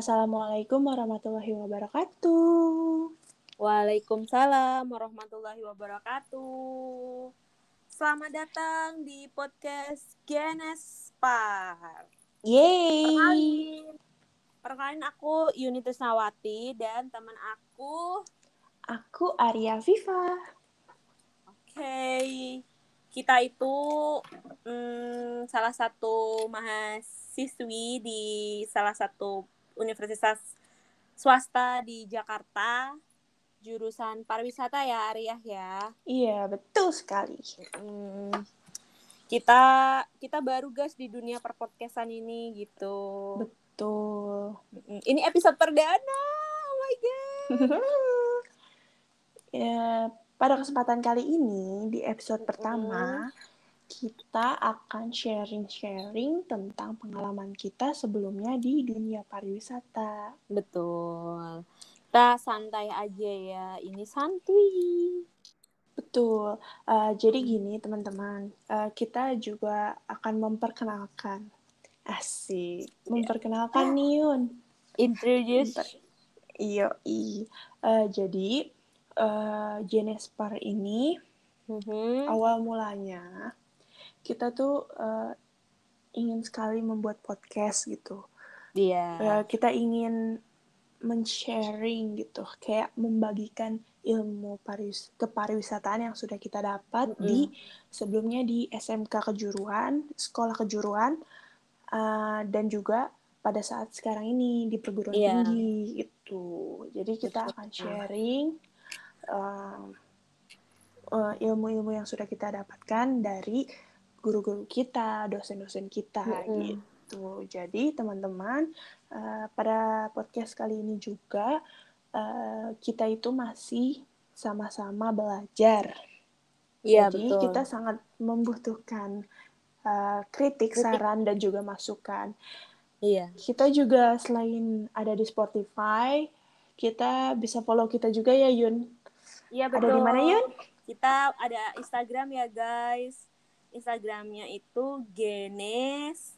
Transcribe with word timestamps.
Assalamualaikum 0.00 0.80
warahmatullahi 0.88 1.52
wabarakatuh. 1.60 3.12
Waalaikumsalam 3.60 4.88
warahmatullahi 4.88 5.60
wabarakatuh. 5.60 7.28
Selamat 7.84 8.32
datang 8.32 9.04
di 9.04 9.28
podcast 9.28 10.16
Genespar. 10.24 12.08
Yeay. 12.40 13.12
Perkenalin, 13.12 13.84
perkenalin 14.64 15.04
aku 15.04 15.52
Yuni 15.52 15.84
Trisnawati 15.84 16.72
dan 16.80 17.12
teman 17.12 17.36
aku. 17.36 18.24
Aku 18.88 19.36
Arya 19.36 19.84
Viva. 19.84 20.32
Oke, 21.44 22.08
kita 23.12 23.44
itu 23.44 23.76
hmm, 24.64 25.44
salah 25.44 25.76
satu 25.76 26.48
mahasiswi 26.48 28.00
di 28.00 28.24
salah 28.64 28.96
satu 28.96 29.44
universitas 29.80 30.38
swasta 31.16 31.80
di 31.80 32.04
Jakarta 32.04 32.94
jurusan 33.60 34.24
pariwisata 34.24 34.84
ya 34.88 35.12
Arya 35.12 35.36
ya. 35.44 35.92
Iya, 36.08 36.48
betul 36.48 36.96
sekali. 36.96 37.36
Hmm, 37.76 38.32
kita 39.28 39.62
kita 40.16 40.40
baru 40.40 40.72
guys 40.72 40.96
di 40.96 41.12
dunia 41.12 41.38
perpodcastan 41.44 42.08
ini 42.08 42.56
gitu. 42.56 43.36
Betul. 43.44 44.56
Mm, 44.72 45.00
Ini 45.04 45.20
episode 45.28 45.60
perdana. 45.60 46.22
Oh 46.64 46.76
my 46.80 46.94
god. 47.04 47.50
ya, 49.60 50.08
pada 50.40 50.56
kesempatan 50.56 51.04
kali 51.04 51.20
ini 51.20 51.92
di 51.92 52.00
episode 52.00 52.48
pertama 52.48 53.28
kita 53.90 54.54
akan 54.54 55.10
sharing-sharing 55.10 56.46
tentang 56.46 56.94
pengalaman 56.94 57.50
kita 57.50 57.90
sebelumnya 57.90 58.54
di 58.54 58.86
dunia 58.86 59.26
pariwisata. 59.26 60.38
Betul. 60.46 61.66
Kita 62.06 62.38
santai 62.38 62.86
aja 62.86 63.32
ya. 63.34 63.68
Ini 63.82 64.06
santuy. 64.06 65.26
Betul. 65.98 66.54
Eh, 66.86 67.12
jadi 67.18 67.38
gini 67.42 67.82
teman-teman, 67.82 68.54
Eh, 68.70 68.90
kita 68.94 69.34
juga 69.34 69.98
akan 70.06 70.34
memperkenalkan. 70.38 71.50
Asik. 72.06 72.86
Memperkenalkan 73.10 73.90
nih 73.92 74.22
Yun. 74.22 74.40
Introduce. 74.96 75.74
Iya, 76.54 76.94
Eh, 77.82 78.06
jadi 78.08 78.70
eh 79.16 79.76
Genespar 79.84 80.54
ini 80.62 81.18
Mhm. 81.66 82.26
awal 82.26 82.62
mulanya 82.62 83.54
kita 84.20 84.52
tuh 84.52 84.86
eh, 84.94 85.32
ingin 86.14 86.42
sekali 86.42 86.82
membuat 86.82 87.22
podcast 87.22 87.86
gitu. 87.86 88.26
Iya. 88.74 89.06
Eh, 89.18 89.42
kita 89.46 89.70
ingin 89.70 90.38
men-sharing 91.00 92.20
gitu, 92.20 92.44
kayak 92.60 92.92
membagikan 92.94 93.80
ilmu 94.04 94.60
paris 94.64 95.12
kepariwisataan 95.16 96.08
yang 96.08 96.16
sudah 96.16 96.36
kita 96.36 96.60
dapat 96.60 97.12
Mm-mm. 97.16 97.24
di 97.24 97.40
sebelumnya 97.88 98.44
di 98.44 98.68
SMK 98.68 99.32
kejuruan, 99.32 100.04
sekolah 100.12 100.56
kejuruan, 100.60 101.16
eh, 101.92 102.40
dan 102.48 102.68
juga 102.68 103.08
pada 103.40 103.64
saat 103.64 103.96
sekarang 103.96 104.28
ini 104.28 104.68
di 104.68 104.76
perguruan 104.76 105.16
Iya. 105.16 105.40
tinggi 105.40 106.04
gitu. 106.04 106.44
Jadi 106.92 107.12
kita 107.16 107.48
Betul. 107.48 107.52
akan 107.56 107.68
sharing 107.72 108.46
eh, 109.20 109.84
eh, 111.12 111.34
ilmu-ilmu 111.48 111.90
yang 111.96 112.04
sudah 112.04 112.28
kita 112.28 112.52
dapatkan 112.52 113.06
dari 113.24 113.64
guru-guru 114.20 114.64
kita, 114.68 115.26
dosen-dosen 115.26 115.88
kita 115.88 116.24
Mm-mm. 116.24 116.60
gitu. 116.76 117.44
Jadi 117.48 117.96
teman-teman 117.96 118.70
eh, 119.10 119.46
pada 119.52 120.08
podcast 120.14 120.54
kali 120.54 120.78
ini 120.78 121.00
juga 121.00 121.58
eh, 122.14 122.76
kita 122.78 123.08
itu 123.08 123.32
masih 123.32 124.04
sama-sama 124.36 125.12
belajar. 125.12 125.96
Iya 126.80 127.12
Jadi 127.12 127.28
betul. 127.28 127.40
kita 127.48 127.62
sangat 127.68 127.96
membutuhkan 128.16 129.24
eh, 129.84 130.22
kritik, 130.32 130.72
Kritik. 130.72 130.84
saran 130.84 131.24
dan 131.24 131.36
juga 131.36 131.60
masukan. 131.60 132.32
Iya. 133.00 133.32
Kita 133.32 133.72
juga 133.72 134.20
selain 134.20 134.84
ada 134.92 135.16
di 135.16 135.24
Spotify, 135.24 136.28
kita 136.76 137.36
bisa 137.36 137.64
follow 137.64 137.88
kita 137.88 138.12
juga 138.12 138.32
ya 138.32 138.52
Yun. 138.52 138.88
Iya 139.48 139.72
Ada 139.72 139.76
betul. 139.80 139.96
di 139.96 140.00
mana 140.04 140.20
Yun? 140.20 140.46
Kita 140.84 141.32
ada 141.36 141.62
Instagram 141.80 142.28
ya 142.32 142.46
guys. 142.48 143.29
Instagramnya 143.70 144.46
itu 144.50 145.04
genes 145.14 146.36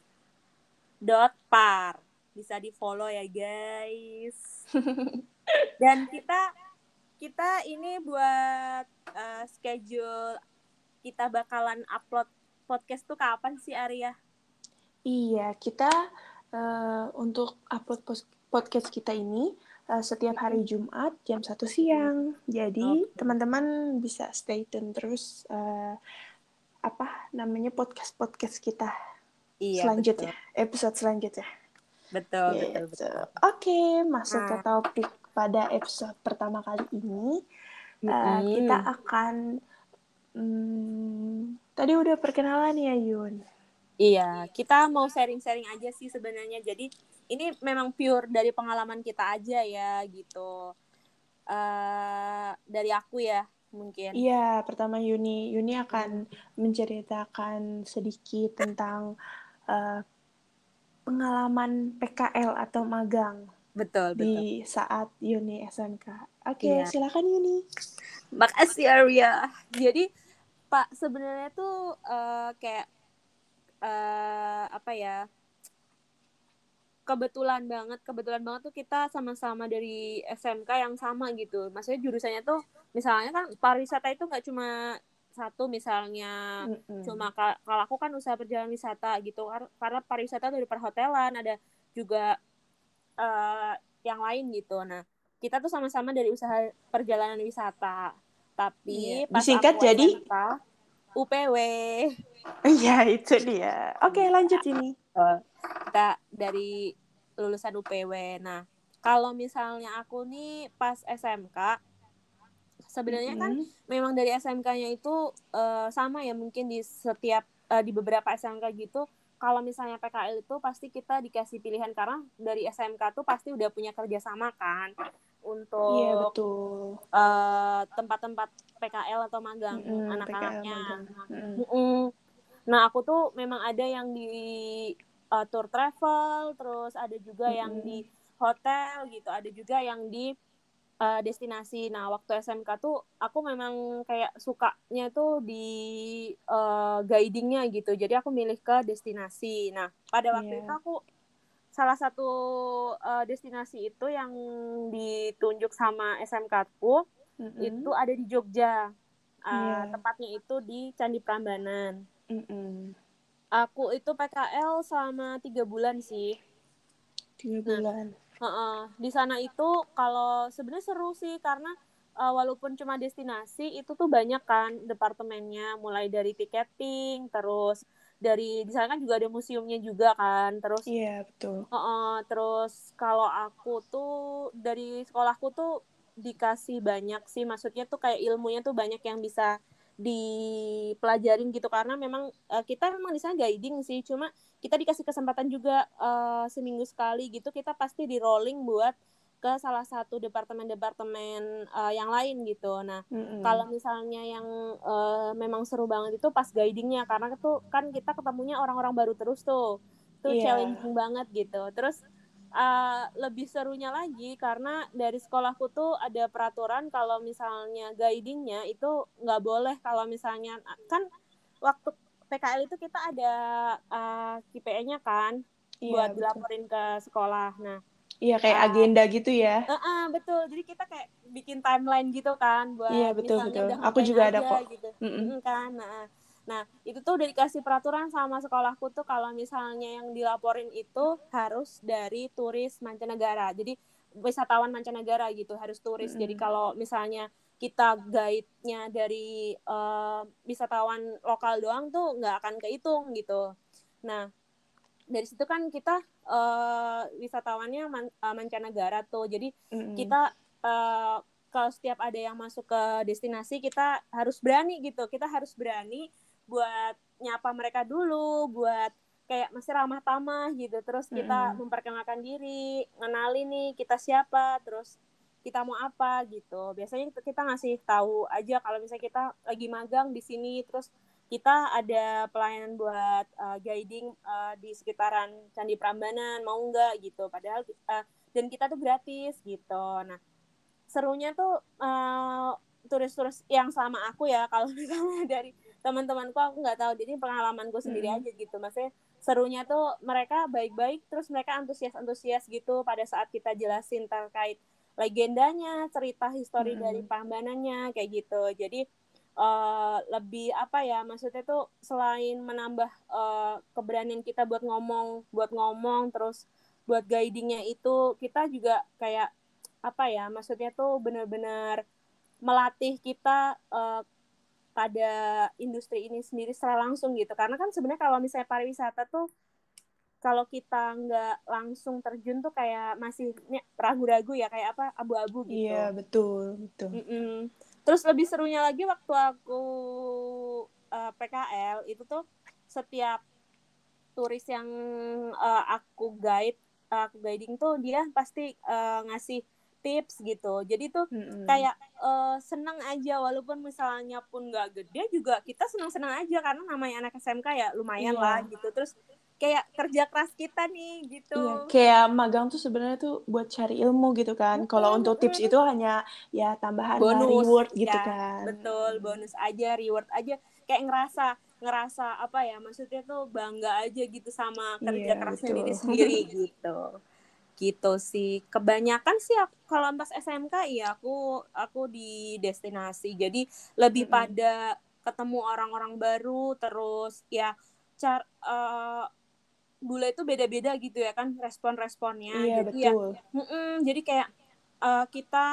dot 0.97 1.33
par. 1.51 1.99
Bisa 2.33 2.57
di 2.57 2.73
follow 2.73 3.09
ya 3.09 3.25
guys. 3.27 4.67
Dan 5.81 6.09
kita 6.09 6.41
kita 7.19 7.63
ini 7.67 8.03
buat 8.03 8.87
eh, 9.15 9.43
schedule 9.47 10.35
kita 11.03 11.27
bakalan 11.27 11.83
upload 11.91 12.27
podcast 12.63 13.03
tuh 13.03 13.19
kapan 13.19 13.59
sih 13.59 13.75
Arya? 13.75 14.15
Iya, 15.03 15.51
kita 15.59 15.91
eh, 16.55 17.05
untuk 17.19 17.59
upload 17.67 18.23
podcast 18.47 18.87
kita 18.87 19.11
ini 19.11 19.51
eh, 19.91 20.03
setiap 20.03 20.39
hari 20.39 20.63
Jumat 20.63 21.11
jam 21.27 21.43
1 21.43 21.59
siang. 21.67 22.39
Jadi, 22.47 23.11
teman-teman 23.19 23.99
bisa 23.99 24.31
stay 24.31 24.63
tune 24.63 24.95
terus 24.95 25.43
eh, 25.51 25.99
apa 26.83 27.07
namanya 27.31 27.71
podcast-podcast 27.71 28.59
kita 28.59 28.91
Iya 29.57 29.87
selanjutnya, 29.87 30.35
episode 30.51 30.95
selanjutnya. 30.99 31.47
Betul 32.11 32.59
betul 32.59 32.83
betul. 32.83 32.83
Gitu. 32.91 32.91
betul. 32.91 33.47
Oke, 33.47 33.79
masuk 34.05 34.41
ke 34.43 34.55
Nah. 34.59 34.61
topik 34.61 35.09
pada 35.31 35.71
episode 35.71 36.13
pertama 36.19 36.59
kali 36.59 36.83
ini. 36.91 37.39
Eh, 38.03 38.11
Mm-mm. 38.11 38.43
kita 38.59 38.77
akan 38.83 39.35
hmm, 40.35 41.39
tadi 41.71 41.93
udah 41.95 42.19
perkenalan 42.19 42.75
ya 42.75 42.93
Yun. 42.93 43.39
Iya, 43.95 44.49
kita 44.51 44.89
mau 44.89 45.05
sharing-sharing 45.07 45.69
aja 45.69 45.89
sih 45.95 46.11
sebenarnya. 46.11 46.59
Jadi 46.59 46.89
ini 47.29 47.53
memang 47.63 47.93
pure 47.93 48.27
dari 48.27 48.51
pengalaman 48.51 48.99
kita 48.99 49.37
aja 49.39 49.63
ya 49.63 50.03
gitu. 50.09 50.73
eh 51.43 52.51
dari 52.63 52.87
aku 52.87 53.19
ya 53.19 53.43
mungkin. 53.73 54.13
Iya, 54.13 54.61
pertama 54.63 55.01
Yuni. 55.01 55.51
Yuni 55.51 55.73
akan 55.75 56.29
menceritakan 56.55 57.83
sedikit 57.83 58.61
tentang 58.61 59.17
eh, 59.65 60.01
pengalaman 61.03 61.99
PKL 61.99 62.55
atau 62.55 62.87
magang 62.87 63.51
Betul 63.73 64.13
betul. 64.13 64.37
di 64.37 64.61
saat 64.63 65.09
Yuni 65.19 65.65
SMK. 65.65 66.05
Oke, 66.47 66.69
Iya. 66.69 66.85
silakan 66.87 67.25
Yuni. 67.27 67.65
Makasih 68.31 68.85
Arya. 68.87 69.49
Jadi 69.73 70.07
Pak 70.69 70.93
sebenarnya 70.93 71.49
tuh 71.51 71.97
eh, 72.05 72.49
kayak 72.61 72.87
eh 73.83 74.65
apa 74.71 74.91
ya? 74.95 75.27
Kebetulan 77.03 77.67
banget, 77.67 77.99
kebetulan 78.07 78.39
banget 78.47 78.71
tuh 78.71 78.73
kita 78.73 79.11
sama-sama 79.11 79.67
dari 79.67 80.23
SMK 80.23 80.69
yang 80.79 80.95
sama 80.95 81.35
gitu. 81.35 81.67
Maksudnya 81.75 81.99
jurusannya 81.99 82.41
tuh 82.47 82.63
misalnya 82.95 83.29
kan 83.35 83.45
pariwisata 83.59 84.07
itu 84.15 84.23
nggak 84.23 84.43
cuma 84.47 84.95
satu 85.33 85.65
misalnya 85.65 86.63
Mm-mm. 86.69 87.01
cuma 87.01 87.33
ka- 87.33 87.57
kalau 87.65 87.81
aku 87.89 87.97
kan 87.97 88.13
usaha 88.13 88.37
perjalanan 88.37 88.69
wisata 88.69 89.17
gitu 89.25 89.49
Kar- 89.49 89.73
karena 89.81 89.99
pariwisata 90.05 90.53
dari 90.53 90.69
perhotelan 90.69 91.33
ada 91.41 91.57
juga 91.91 92.37
eh, 93.17 93.73
yang 94.05 94.21
lain 94.21 94.53
gitu 94.53 94.77
nah 94.85 95.01
kita 95.41 95.57
tuh 95.57 95.73
sama-sama 95.73 96.13
dari 96.13 96.29
usaha 96.29 96.69
perjalanan 96.93 97.41
wisata 97.41 98.13
tapi 98.53 99.25
Iya. 99.25 99.33
pas 99.33 99.41
Disingkat 99.41 99.73
aku 99.73 99.83
jadi? 99.83 100.07
SMK, 100.21 100.33
UPW 101.17 101.55
Iya, 102.63 102.95
itu 103.09 103.35
dia. 103.41 103.91
Oke, 104.05 104.21
lanjut 104.29 104.61
ini. 104.63 104.93
Eh, 104.93 105.37
kita 105.89 106.15
dari 106.31 106.93
lulusan 107.37 107.73
UPW 107.75 108.39
nah 108.39 108.63
kalau 109.03 109.35
misalnya 109.35 109.99
aku 109.99 110.23
nih 110.23 110.71
pas 110.79 110.99
SMK 111.03 111.81
sebenarnya 112.87 113.33
kan 113.35 113.51
Mm-mm. 113.51 113.67
memang 113.89 114.13
dari 114.13 114.31
SMK-nya 114.31 114.89
itu 114.93 115.13
eh, 115.51 115.87
sama 115.89 116.21
ya 116.21 116.31
mungkin 116.37 116.69
di 116.69 116.79
setiap 116.81 117.43
eh, 117.69 117.83
di 117.83 117.91
beberapa 117.91 118.31
SMK 118.31 118.63
gitu 118.77 119.09
kalau 119.41 119.59
misalnya 119.59 119.99
PKL 119.99 120.39
itu 120.39 120.55
pasti 120.63 120.87
kita 120.87 121.19
dikasih 121.19 121.59
pilihan 121.59 121.91
karena 121.91 122.23
dari 122.39 122.63
SMK 122.63 123.11
tuh 123.11 123.27
pasti 123.27 123.51
udah 123.51 123.67
punya 123.73 123.91
kerjasama 123.91 124.55
kan 124.55 124.95
Iya, 124.95 125.43
untuk 125.43 126.31
betul. 126.31 126.95
eh, 127.11 127.81
tempat-tempat 127.91 128.49
PKL 128.79 129.27
atau 129.27 129.39
magang 129.43 129.83
Mm-mm, 129.83 130.07
anak-anaknya. 130.15 130.79
Mm-mm. 131.27 131.53
Mm-mm. 131.59 131.99
Nah 132.63 132.87
aku 132.87 133.03
tuh 133.03 133.35
memang 133.35 133.59
ada 133.59 133.83
yang 133.83 134.15
di 134.15 134.31
eh, 135.33 135.45
tour 135.49 135.65
travel, 135.67 136.53
terus 136.53 136.93
ada 136.93 137.17
juga 137.17 137.49
yang 137.49 137.81
Mm-mm. 137.81 137.85
di 137.85 137.97
hotel 138.37 139.09
gitu, 139.09 139.29
ada 139.33 139.49
juga 139.49 139.77
yang 139.81 140.07
di 140.13 140.37
eh, 141.01 141.21
destinasi. 141.25 141.89
Nah, 141.89 142.13
waktu 142.13 142.37
SMK 142.37 142.69
tuh 142.77 143.01
aku 143.17 143.39
memang 143.41 144.05
kayak 144.05 144.37
sukanya 144.37 145.09
tuh 145.09 145.41
di 145.41 145.65
eh, 146.33 146.99
guidingnya 147.03 147.65
gitu. 147.73 147.97
Jadi 147.97 148.13
aku 148.13 148.29
milih 148.29 148.61
ke 148.61 148.85
destinasi. 148.85 149.73
Nah, 149.73 149.89
pada 150.13 150.37
waktu 150.37 150.61
Iya. 150.61 150.63
itu 150.63 150.73
aku 150.73 150.95
salah 151.73 151.97
satu 151.97 152.29
uh, 153.01 153.25
destinasi 153.25 153.89
itu 153.89 154.05
yang 154.05 154.29
ditunjuk 154.93 155.73
sama 155.73 156.21
SMK-ku 156.21 157.01
mm-hmm. 157.41 157.61
itu 157.65 157.89
ada 157.97 158.13
di 158.13 158.25
Jogja. 158.29 158.93
Uh, 159.41 159.49
yeah. 159.49 159.81
Tepatnya 159.89 160.29
itu 160.37 160.55
di 160.61 160.93
Candi 160.93 161.17
Prambanan. 161.17 162.05
Mm-hmm. 162.29 163.02
Aku 163.53 163.93
itu 163.93 164.17
PKL 164.17 164.81
selama 164.81 165.37
tiga 165.37 165.61
bulan 165.61 166.01
sih. 166.01 166.41
Tiga 167.37 167.61
nah, 167.61 167.77
bulan. 167.77 168.07
Nah, 168.41 168.41
uh, 168.41 168.47
uh, 168.49 168.79
di 168.97 169.13
sana 169.13 169.37
itu 169.37 169.69
kalau 169.93 170.49
sebenarnya 170.49 170.89
seru 170.89 171.13
sih 171.13 171.37
karena 171.37 171.69
uh, 172.17 172.33
walaupun 172.33 172.73
cuma 172.73 172.97
destinasi 172.97 173.77
itu 173.77 173.93
tuh 173.93 174.09
banyak 174.09 174.41
kan 174.41 174.73
departemennya. 174.89 175.77
Mulai 175.77 176.09
dari 176.09 176.33
tiketing 176.33 177.29
terus 177.29 177.85
dari 178.17 178.65
di 178.65 178.71
sana 178.73 178.97
kan 178.97 178.99
juga 179.05 179.21
ada 179.21 179.29
museumnya 179.29 179.77
juga 179.77 180.17
kan. 180.17 180.57
Terus 180.57 180.89
iya 180.89 181.05
yeah, 181.05 181.19
betul. 181.21 181.69
uh, 181.69 181.77
uh, 181.77 182.13
terus 182.25 182.89
kalau 182.97 183.29
aku 183.29 183.85
tuh 183.85 184.49
dari 184.57 185.05
sekolahku 185.05 185.53
tuh 185.53 185.85
dikasih 186.17 186.81
banyak 186.81 187.21
sih. 187.29 187.45
Maksudnya 187.45 187.85
tuh 187.85 188.01
kayak 188.01 188.17
ilmunya 188.17 188.65
tuh 188.65 188.73
banyak 188.73 189.01
yang 189.05 189.21
bisa 189.21 189.61
dipelajarin 189.93 191.53
gitu 191.53 191.69
karena 191.69 191.93
memang 191.93 192.33
uh, 192.49 192.63
kita 192.65 192.89
memang 192.89 193.13
di 193.13 193.21
sana 193.21 193.37
guiding 193.37 193.85
sih 193.85 194.01
cuma 194.01 194.33
kita 194.57 194.73
dikasih 194.79 195.05
kesempatan 195.05 195.51
juga 195.53 195.85
uh, 196.01 196.49
seminggu 196.49 196.81
sekali 196.87 197.29
gitu 197.29 197.53
kita 197.53 197.77
pasti 197.77 198.09
di 198.09 198.17
rolling 198.17 198.65
buat 198.65 198.97
ke 199.43 199.59
salah 199.59 199.83
satu 199.83 200.23
departemen-departemen 200.23 201.67
uh, 201.67 201.91
yang 201.91 202.07
lain 202.07 202.47
gitu. 202.47 202.79
Nah, 202.79 203.03
mm-hmm. 203.11 203.43
kalau 203.43 203.67
misalnya 203.67 204.23
yang 204.23 204.47
uh, 204.79 205.35
memang 205.35 205.67
seru 205.67 205.83
banget 205.83 206.15
itu 206.15 206.31
pas 206.31 206.47
guidingnya 206.47 207.03
karena 207.03 207.27
itu 207.35 207.59
kan 207.67 207.91
kita 207.91 208.15
ketemunya 208.15 208.55
orang-orang 208.55 208.95
baru 208.95 209.11
terus 209.19 209.43
tuh, 209.43 209.83
itu 210.23 210.39
yeah. 210.39 210.43
challenging 210.47 210.95
banget 210.95 211.27
gitu. 211.35 211.59
Terus 211.75 211.99
uh, 212.53 213.09
lebih 213.17 213.49
serunya 213.49 213.89
lagi 213.89 214.37
karena 214.37 214.85
dari 214.93 215.17
sekolahku 215.17 215.73
tuh 215.73 215.97
ada 215.99 216.29
peraturan 216.29 216.87
kalau 216.93 217.19
misalnya 217.19 217.91
guidingnya 217.97 218.63
itu 218.69 219.09
nggak 219.19 219.41
boleh 219.41 219.75
kalau 219.81 220.05
misalnya 220.05 220.61
kan 220.87 221.03
waktu 221.59 221.89
PKL 222.29 222.65
itu 222.65 222.75
kita 222.77 222.99
ada 223.13 223.33
uh, 223.89 224.37
KPE-nya 224.53 225.01
kan 225.01 225.41
yeah, 225.77 225.91
buat 225.91 226.09
betul. 226.13 226.17
dilaporin 226.21 226.63
ke 226.69 226.83
sekolah. 227.05 227.51
Nah 227.59 227.79
Iya 228.23 228.39
kayak 228.39 228.55
uh, 228.55 228.65
agenda 228.71 229.03
gitu 229.11 229.31
ya. 229.35 229.67
Uh, 229.67 229.75
uh, 229.75 230.01
betul. 230.07 230.39
Jadi 230.47 230.63
kita 230.63 230.87
kayak 230.87 231.11
bikin 231.27 231.59
timeline 231.59 232.07
gitu 232.15 232.31
kan 232.39 232.71
buat 232.79 232.95
Iya 232.95 233.11
betul 233.11 233.35
betul. 233.51 233.67
Aku 233.83 233.99
juga 233.99 234.31
ada 234.31 234.39
kok. 234.39 234.63
Gitu. 234.71 234.89
Mm 235.03 235.11
-mm. 235.11 235.37
Kan. 235.43 235.75
Nah, 235.75 236.07
nah 236.43 236.67
itu 236.83 236.99
tuh 236.99 237.15
udah 237.15 237.27
dikasih 237.31 237.63
peraturan 237.63 238.11
sama 238.11 238.43
sekolahku 238.43 238.91
tuh 238.91 239.07
kalau 239.07 239.31
misalnya 239.31 240.03
yang 240.03 240.11
dilaporin 240.11 240.67
itu 240.75 241.19
harus 241.31 241.79
dari 241.79 242.27
turis 242.35 242.83
mancanegara. 242.83 243.55
Jadi 243.55 243.79
wisatawan 244.13 244.69
mancanegara 244.69 245.31
gitu 245.33 245.55
harus 245.55 245.79
turis. 245.79 246.11
Mm 246.11 246.19
-hmm. 246.19 246.23
Jadi 246.27 246.35
kalau 246.35 246.65
misalnya 246.75 247.31
kita 247.57 247.95
guide-nya 247.95 248.91
dari 248.91 249.55
uh, 249.71 250.27
wisatawan 250.43 251.15
lokal 251.23 251.63
doang 251.63 251.87
tuh 251.87 252.19
nggak 252.19 252.35
akan 252.43 252.55
kehitung 252.59 253.15
gitu. 253.15 253.55
Nah 254.03 254.27
dari 255.07 255.25
situ 255.27 255.43
kan 255.43 255.67
kita 255.67 255.99
uh, 256.27 257.03
wisatawannya 257.19 257.83
man, 257.91 258.05
uh, 258.23 258.35
mancanegara 258.35 259.03
tuh 259.07 259.27
jadi 259.27 259.51
mm-hmm. 259.71 259.95
kita 259.99 260.31
uh, 260.63 261.19
kalau 261.53 261.69
setiap 261.69 262.01
ada 262.01 262.17
yang 262.17 262.33
masuk 262.39 262.65
ke 262.65 262.83
destinasi 263.05 263.61
kita 263.61 264.01
harus 264.09 264.39
berani 264.39 264.79
gitu 264.81 265.05
kita 265.11 265.27
harus 265.27 265.53
berani 265.53 266.09
buat 266.47 266.95
nyapa 267.23 267.49
mereka 267.55 267.81
dulu 267.87 268.51
buat 268.51 268.91
kayak 269.27 269.49
masih 269.55 269.73
ramah 269.73 270.01
tamah 270.03 270.51
gitu. 270.55 270.77
Terus 270.83 271.07
kita 271.07 271.51
mm-hmm. 271.51 271.59
memperkenalkan 271.63 272.19
diri 272.19 272.83
ngenali 272.99 273.47
nih 273.47 273.67
kita 273.73 273.95
siapa 273.95 274.59
terus 274.61 274.99
kita 275.43 275.63
mau 275.63 275.75
apa 275.79 276.23
gitu. 276.27 276.75
Biasanya 276.75 277.11
kita 277.11 277.41
ngasih 277.43 277.79
tahu 277.83 278.27
aja 278.31 278.59
kalau 278.59 278.79
misalnya 278.79 279.03
kita 279.03 279.23
lagi 279.43 279.67
magang 279.71 280.11
di 280.11 280.21
sini 280.23 280.63
terus 280.67 280.91
kita 281.31 281.73
ada 281.73 282.29
pelayanan 282.29 282.77
buat 282.77 283.25
uh, 283.41 283.57
guiding 283.57 284.13
uh, 284.21 284.53
di 284.59 284.75
sekitaran 284.75 285.33
Candi 285.55 285.79
Prambanan 285.79 286.43
mau 286.43 286.59
nggak 286.69 286.99
gitu. 287.01 287.31
Padahal 287.31 287.65
uh, 287.89 288.05
dan 288.35 288.45
kita 288.51 288.67
tuh 288.67 288.79
gratis 288.79 289.39
gitu. 289.41 289.87
Nah 290.03 290.19
serunya 290.85 291.33
tuh 291.33 291.57
uh, 291.81 292.53
turis-turis 292.85 293.47
yang 293.47 293.71
sama 293.71 293.97
aku 294.11 294.29
ya 294.29 294.45
kalau 294.51 294.67
misalnya 294.77 295.25
dari 295.25 295.51
teman-temanku 295.83 296.39
aku 296.39 296.63
nggak 296.63 296.79
tahu 296.79 296.93
jadi 296.95 297.19
pengalamanku 297.19 297.77
sendiri 297.83 298.07
hmm. 298.07 298.17
aja 298.23 298.29
gitu 298.31 298.55
maksudnya 298.55 298.95
serunya 299.19 299.67
tuh 299.67 299.99
mereka 299.99 300.47
baik-baik 300.47 301.03
terus 301.11 301.27
mereka 301.27 301.59
antusias-antusias 301.59 302.47
gitu 302.47 302.87
pada 302.87 303.03
saat 303.03 303.27
kita 303.29 303.51
jelasin 303.53 304.07
terkait 304.07 304.57
legendanya 304.95 305.91
cerita 305.91 306.31
histori 306.31 306.79
hmm. 306.79 306.81
dari 306.81 307.01
Prambanannya 307.03 307.91
kayak 307.91 308.09
gitu 308.23 308.41
jadi 308.55 308.87
uh, 309.35 309.99
lebih 310.07 310.55
apa 310.55 310.87
ya 310.87 311.03
maksudnya 311.03 311.43
tuh 311.43 311.67
selain 311.83 312.39
menambah 312.39 312.89
uh, 313.11 313.59
keberanian 313.75 314.23
kita 314.23 314.47
buat 314.47 314.63
ngomong 314.63 315.27
buat 315.35 315.51
ngomong 315.51 316.15
terus 316.15 316.47
buat 316.87 317.03
guidingnya 317.03 317.63
itu 317.67 318.15
kita 318.23 318.47
juga 318.47 318.83
kayak 318.99 319.31
apa 319.83 320.03
ya 320.07 320.31
maksudnya 320.31 320.71
tuh 320.71 320.99
benar-benar 321.03 321.83
melatih 322.43 322.99
kita 322.99 323.59
uh, 323.71 324.03
pada 324.73 325.47
industri 325.61 326.09
ini 326.09 326.25
sendiri 326.25 326.51
secara 326.51 326.83
langsung 326.83 327.13
gitu. 327.13 327.31
Karena 327.37 327.55
kan 327.55 327.69
sebenarnya 327.69 328.01
kalau 328.01 328.17
misalnya 328.19 328.49
pariwisata 328.49 329.05
tuh 329.07 329.29
kalau 330.19 330.47
kita 330.47 330.95
nggak 330.97 331.35
langsung 331.45 331.99
terjun 331.99 332.39
tuh 332.39 332.55
kayak 332.55 332.95
masih 332.95 333.35
ragu-ragu 333.75 334.33
ya 334.33 334.47
kayak 334.49 334.75
apa 334.75 334.85
abu-abu 334.97 335.45
gitu. 335.47 335.69
Iya 335.69 335.91
betul 335.93 336.57
betul. 336.57 336.89
Mm 336.89 337.05
-mm 337.05 337.37
terus 337.83 338.01
lebih 338.07 338.25
serunya 338.25 338.63
lagi 338.63 338.87
waktu 338.87 339.11
aku 339.11 339.61
uh, 340.89 340.95
eh, 340.95 341.11
PKL 341.19 341.79
itu 341.91 342.03
tuh 342.07 342.23
setiap 342.71 343.19
turis 344.15 344.43
yang 344.47 344.65
uh, 345.35 345.63
aku 345.67 346.15
guide 346.17 346.57
uh, 346.89 347.11
aku 347.11 347.19
guiding 347.19 347.59
tuh 347.59 347.75
dia 347.83 348.07
pasti 348.15 348.55
uh, 348.65 349.03
ngasih 349.11 349.43
tips 349.83 350.23
gitu 350.23 350.63
jadi 350.63 350.87
tuh 350.87 351.05
mm-hmm. 351.11 351.45
kayak 351.45 351.75
uh, 351.99 352.39
seneng 352.39 352.79
aja 352.87 353.19
walaupun 353.19 353.59
misalnya 353.59 354.23
pun 354.31 354.47
nggak 354.47 354.71
gede 354.73 355.03
juga 355.11 355.43
kita 355.43 355.67
seneng 355.67 355.91
seneng 355.91 356.15
aja 356.15 356.39
karena 356.39 356.63
namanya 356.63 357.05
anak 357.05 357.19
SMK 357.19 357.47
ya 357.53 357.67
lumayan 357.75 358.15
yeah. 358.15 358.23
lah 358.23 358.39
gitu 358.47 358.67
terus 358.71 358.95
kayak 359.43 359.67
kerja 359.75 360.07
keras 360.07 360.31
kita 360.39 360.71
nih 360.71 361.19
gitu. 361.19 361.35
Iya, 361.35 361.67
kayak 361.67 362.05
magang 362.15 362.47
tuh 362.47 362.55
sebenarnya 362.55 362.95
tuh 362.95 363.27
buat 363.27 363.51
cari 363.51 363.75
ilmu 363.83 364.15
gitu 364.15 364.39
kan. 364.39 364.63
Kalau 364.71 364.95
untuk 364.95 365.19
tips 365.19 365.43
itu 365.43 365.57
hanya 365.59 366.07
ya 366.31 366.55
tambahan 366.55 366.95
bonus, 366.95 367.27
reward 367.27 367.69
gitu 367.75 367.91
ya, 367.91 368.07
kan. 368.07 368.47
Betul, 368.47 369.03
bonus 369.03 369.35
aja, 369.35 369.75
reward 369.75 370.07
aja. 370.15 370.39
Kayak 370.63 370.87
ngerasa 370.87 371.35
ngerasa 371.63 372.19
apa 372.19 372.39
ya 372.43 372.59
maksudnya 372.59 373.01
tuh 373.07 373.23
bangga 373.31 373.87
aja 373.87 374.03
gitu 374.03 374.29
sama 374.31 374.75
kerja 374.83 375.15
yeah, 375.15 375.19
kerasnya 375.19 375.51
betul. 375.55 375.59
diri 375.63 375.73
sendiri 375.73 376.17
gitu 376.27 376.79
gitu 377.57 378.01
sih 378.01 378.41
kebanyakan 378.49 379.17
sih 379.21 379.37
aku, 379.37 379.55
kalau 379.69 379.93
pas 379.95 380.09
SMK 380.09 380.53
ya 380.73 380.97
aku 380.97 381.45
aku 381.53 381.87
di 381.89 382.37
destinasi 382.41 383.13
jadi 383.13 383.45
lebih 383.77 384.05
mm 384.05 384.11
-hmm. 384.11 384.17
pada 384.17 384.53
ketemu 385.03 385.39
orang-orang 385.43 385.93
baru 385.99 386.55
terus 386.55 387.21
ya 387.27 387.53
car 387.99 388.23
uh, 388.43 389.05
bule 389.83 390.15
itu 390.15 390.23
beda-beda 390.23 390.71
gitu 390.79 391.03
ya 391.03 391.11
kan 391.11 391.35
respon-responnya 391.37 392.39
iya, 392.39 392.55
jadi 392.63 392.71
ya, 392.71 392.91
betul. 392.95 393.09
ya 393.11 393.21
mm 393.35 393.43
-mm, 393.43 393.71
jadi 393.83 394.01
kayak 394.01 394.29
uh, 394.79 395.05
kita 395.11 395.45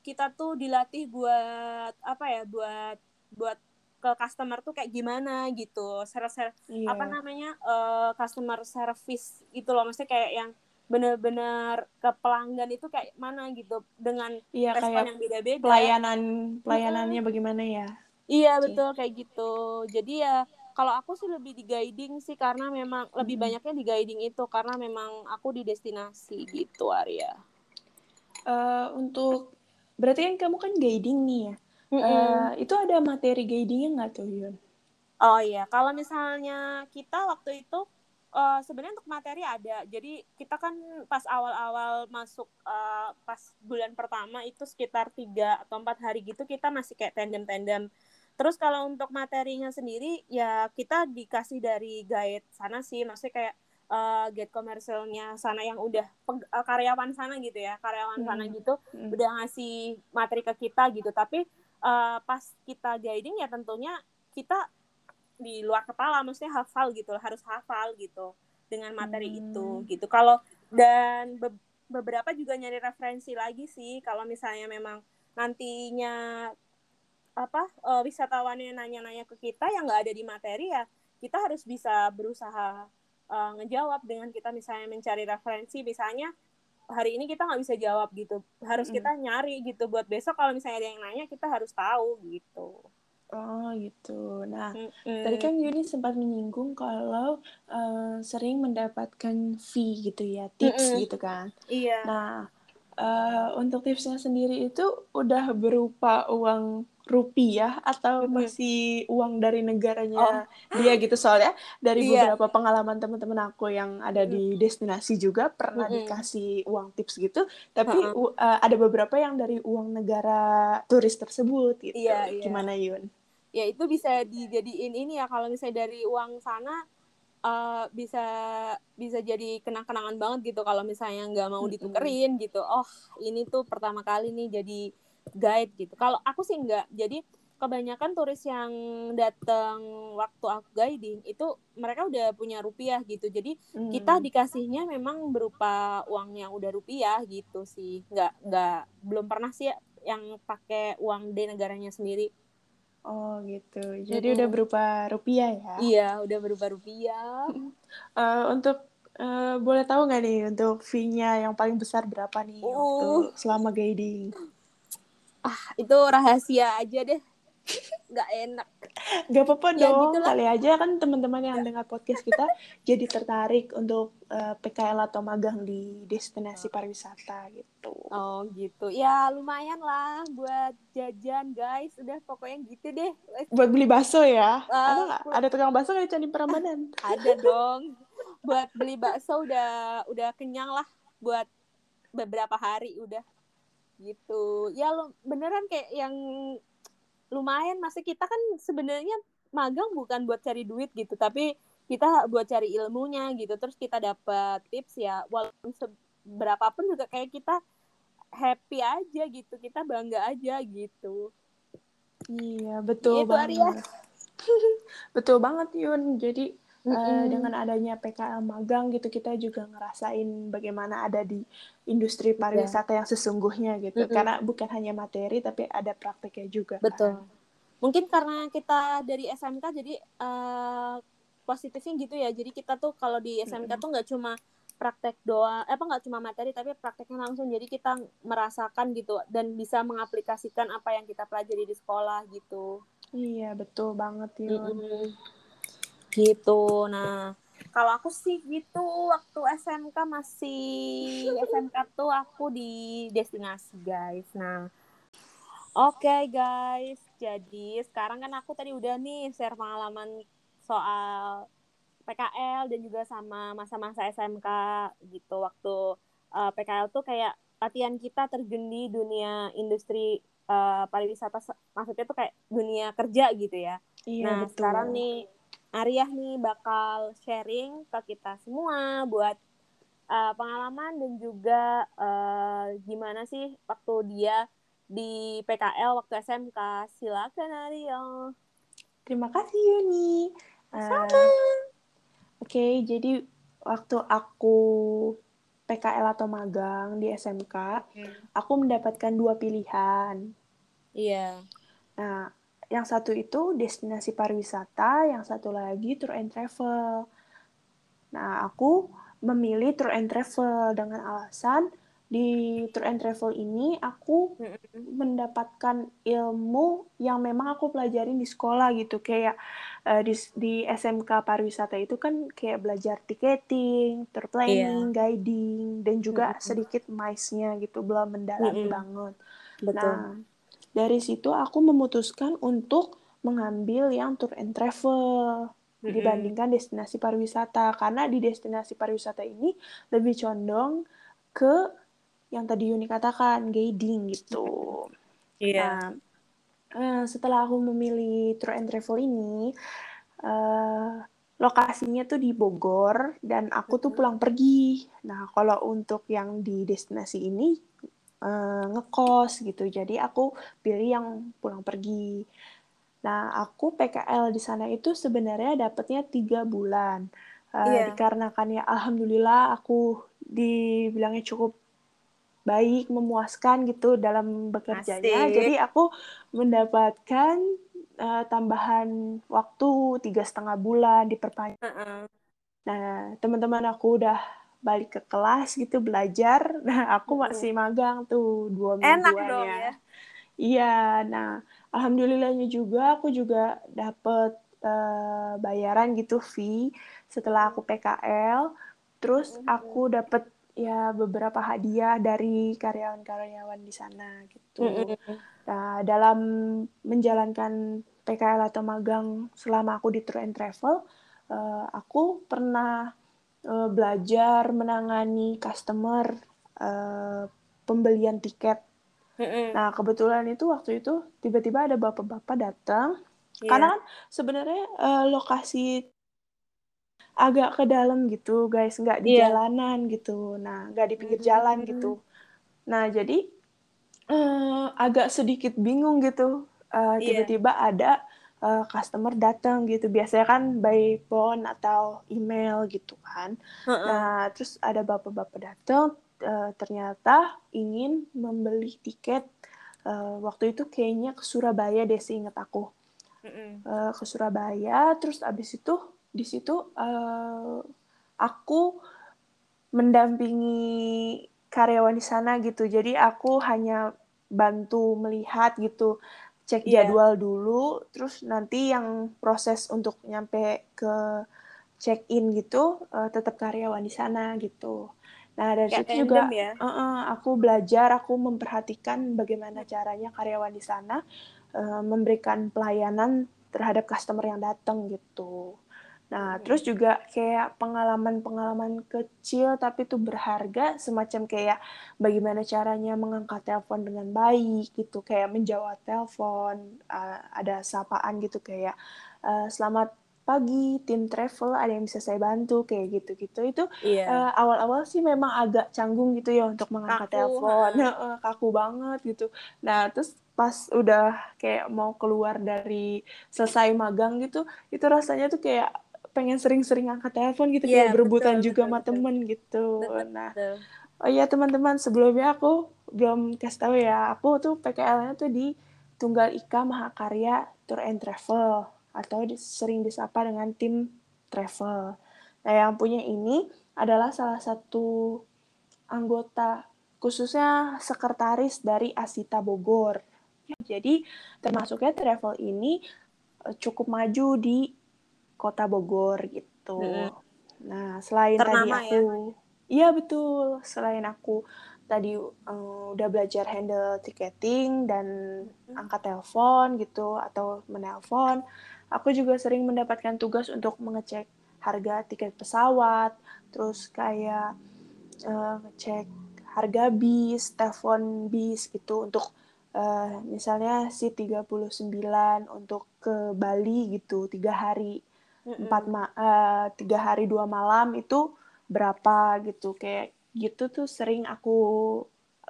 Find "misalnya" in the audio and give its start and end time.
35.92-36.88, 74.22-74.70, 84.54-84.86, 85.82-86.30, 90.54-90.78, 125.50-125.86, 130.86-131.26, 570.26-570.90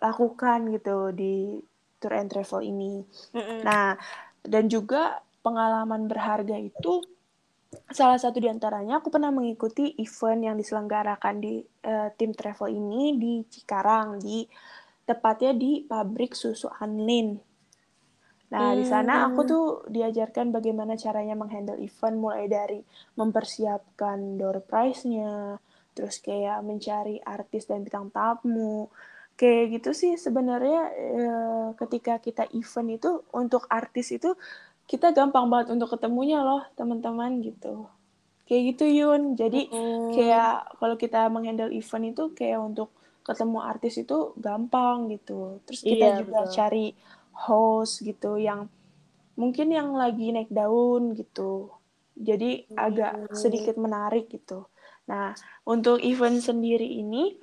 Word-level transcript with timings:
lakukan 0.01 0.69
gitu 0.75 1.13
di 1.15 1.61
tour 2.01 2.17
and 2.17 2.29
travel 2.33 2.61
ini. 2.61 3.05
Mm-hmm. 3.33 3.59
Nah 3.65 3.97
dan 4.45 4.69
juga 4.69 5.21
pengalaman 5.41 6.09
berharga 6.09 6.57
itu 6.57 7.01
salah 7.95 8.19
satu 8.19 8.43
di 8.43 8.51
antaranya 8.51 8.99
aku 8.99 9.15
pernah 9.15 9.31
mengikuti 9.31 9.95
event 10.03 10.43
yang 10.43 10.57
diselenggarakan 10.59 11.39
di 11.39 11.63
uh, 11.87 12.11
tim 12.19 12.35
travel 12.35 12.67
ini 12.67 13.15
di 13.15 13.35
Cikarang 13.47 14.19
di 14.19 14.43
tepatnya 15.07 15.55
di 15.55 15.87
pabrik 15.87 16.35
susu 16.35 16.67
Anlin 16.83 17.50
Nah, 18.51 18.75
hmm. 18.75 18.79
di 18.83 18.85
sana 18.85 19.31
aku 19.31 19.47
hmm. 19.47 19.51
tuh 19.51 19.65
diajarkan 19.87 20.51
bagaimana 20.51 20.99
caranya 20.99 21.39
menghandle 21.39 21.79
event 21.79 22.17
mulai 22.19 22.51
dari 22.51 22.83
mempersiapkan 23.15 24.39
door 24.39 24.67
prize-nya, 24.67 25.55
terus 25.95 26.19
kayak 26.19 26.59
mencari 26.67 27.23
artis 27.23 27.71
dan 27.71 27.87
bintang 27.87 28.11
tamu. 28.11 28.91
Kayak 29.39 29.81
gitu 29.81 29.91
sih 29.97 30.13
sebenarnya 30.19 30.83
e, 30.93 31.23
ketika 31.79 32.19
kita 32.21 32.45
event 32.53 32.91
itu 32.93 33.11
untuk 33.33 33.65
artis 33.71 34.13
itu 34.13 34.35
kita 34.85 35.15
gampang 35.15 35.47
banget 35.47 35.71
untuk 35.71 35.95
ketemunya 35.95 36.43
loh, 36.43 36.67
teman-teman 36.75 37.39
gitu. 37.47 37.87
Kayak 38.51 38.75
gitu 38.75 38.85
Yun. 38.91 39.39
Jadi 39.39 39.71
hmm. 39.71 40.11
kayak 40.11 40.75
kalau 40.83 40.99
kita 40.99 41.31
menghandle 41.31 41.71
event 41.71 42.05
itu 42.11 42.35
kayak 42.35 42.59
untuk 42.59 42.91
ketemu 43.23 43.59
artis 43.63 43.95
itu 44.03 44.35
gampang 44.35 45.07
gitu. 45.15 45.63
Terus 45.71 45.81
kita 45.87 46.07
iya, 46.11 46.19
juga 46.19 46.43
betul. 46.43 46.55
cari 46.59 46.87
host 47.35 48.03
gitu 48.03 48.37
yang 48.37 48.69
mungkin 49.39 49.73
yang 49.73 49.97
lagi 49.97 50.31
naik 50.35 50.53
daun 50.53 51.17
gitu. 51.17 51.73
Jadi 52.21 52.69
hmm. 52.69 52.77
agak 52.77 53.13
sedikit 53.33 53.81
menarik 53.81 54.29
gitu. 54.29 54.69
Nah, 55.09 55.33
untuk 55.65 55.99
event 56.05 56.39
sendiri 56.39 56.87
ini 56.87 57.35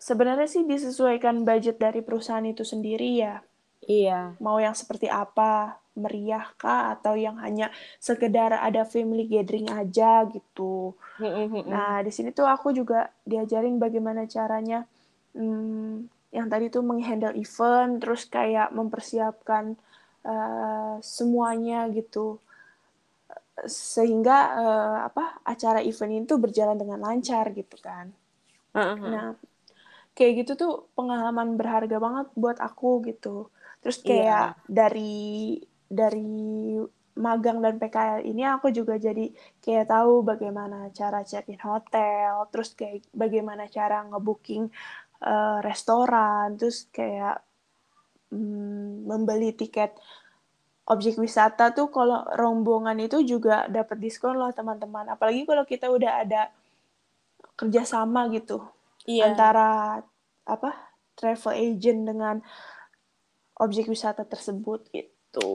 sebenarnya 0.00 0.48
sih 0.50 0.66
disesuaikan 0.66 1.46
budget 1.46 1.78
dari 1.78 2.02
perusahaan 2.02 2.44
itu 2.44 2.66
sendiri 2.66 3.20
ya. 3.20 3.38
Iya. 3.86 4.34
Mau 4.42 4.58
yang 4.58 4.74
seperti 4.74 5.06
apa. 5.08 5.78
meriah 5.90 6.46
kah 6.56 6.94
atau 6.96 7.18
yang 7.18 7.36
hanya 7.42 7.68
sekedar 7.98 8.54
ada 8.56 8.86
family 8.86 9.26
gathering 9.26 9.68
aja 9.68 10.22
gitu. 10.30 10.94
Nah, 11.66 12.00
di 12.00 12.14
sini 12.14 12.30
tuh 12.30 12.46
aku 12.46 12.70
juga 12.70 13.10
diajarin 13.26 13.76
bagaimana 13.76 14.24
caranya 14.24 14.86
hmm, 15.34 16.08
yang 16.30 16.46
tadi 16.46 16.70
tuh 16.70 16.86
menghandle 16.86 17.34
event, 17.34 17.98
terus 17.98 18.26
kayak 18.30 18.70
mempersiapkan 18.70 19.74
uh, 20.22 20.96
semuanya 21.02 21.90
gitu, 21.90 22.38
sehingga 23.66 24.38
uh, 24.56 24.98
apa 25.10 25.42
acara 25.42 25.82
event 25.82 26.24
itu 26.24 26.34
berjalan 26.38 26.78
dengan 26.78 27.02
lancar 27.02 27.50
gitu 27.50 27.76
kan. 27.82 28.14
Uh-huh. 28.70 29.10
Nah, 29.10 29.34
kayak 30.14 30.46
gitu 30.46 30.52
tuh 30.54 30.72
pengalaman 30.94 31.58
berharga 31.58 31.98
banget 31.98 32.26
buat 32.38 32.58
aku 32.62 33.02
gitu. 33.10 33.50
Terus 33.82 33.98
iya. 34.02 34.06
kayak 34.06 34.46
yeah. 34.54 34.68
dari 34.70 35.58
dari 35.90 36.30
magang 37.20 37.58
dan 37.60 37.76
PKL 37.76 38.24
ini 38.24 38.46
aku 38.46 38.72
juga 38.72 38.96
jadi 38.96 39.28
kayak 39.60 39.90
tahu 39.92 40.24
bagaimana 40.24 40.88
cara 40.94 41.20
check-in 41.26 41.60
hotel, 41.60 42.48
terus 42.48 42.72
kayak 42.72 43.04
bagaimana 43.12 43.68
cara 43.68 44.06
ngebooking 44.08 44.70
uh, 45.24 45.58
restoran, 45.64 46.56
terus 46.56 46.88
kayak 46.92 47.40
um, 48.32 49.04
membeli 49.06 49.52
tiket 49.52 49.96
objek 50.90 51.14
wisata 51.22 51.70
tuh 51.70 51.86
kalau 51.94 52.26
rombongan 52.34 52.98
itu 52.98 53.22
juga 53.22 53.70
dapat 53.70 54.00
diskon 54.02 54.34
loh 54.34 54.50
teman-teman. 54.50 55.14
Apalagi 55.14 55.46
kalau 55.46 55.62
kita 55.62 55.86
udah 55.86 56.26
ada 56.26 56.50
kerjasama 57.54 58.26
gitu 58.32 58.64
iya. 59.04 59.30
antara 59.30 60.00
apa 60.48 60.70
travel 61.14 61.52
agent 61.52 62.00
dengan 62.08 62.36
objek 63.60 63.86
wisata 63.86 64.24
tersebut 64.24 64.88
gitu. 64.90 65.50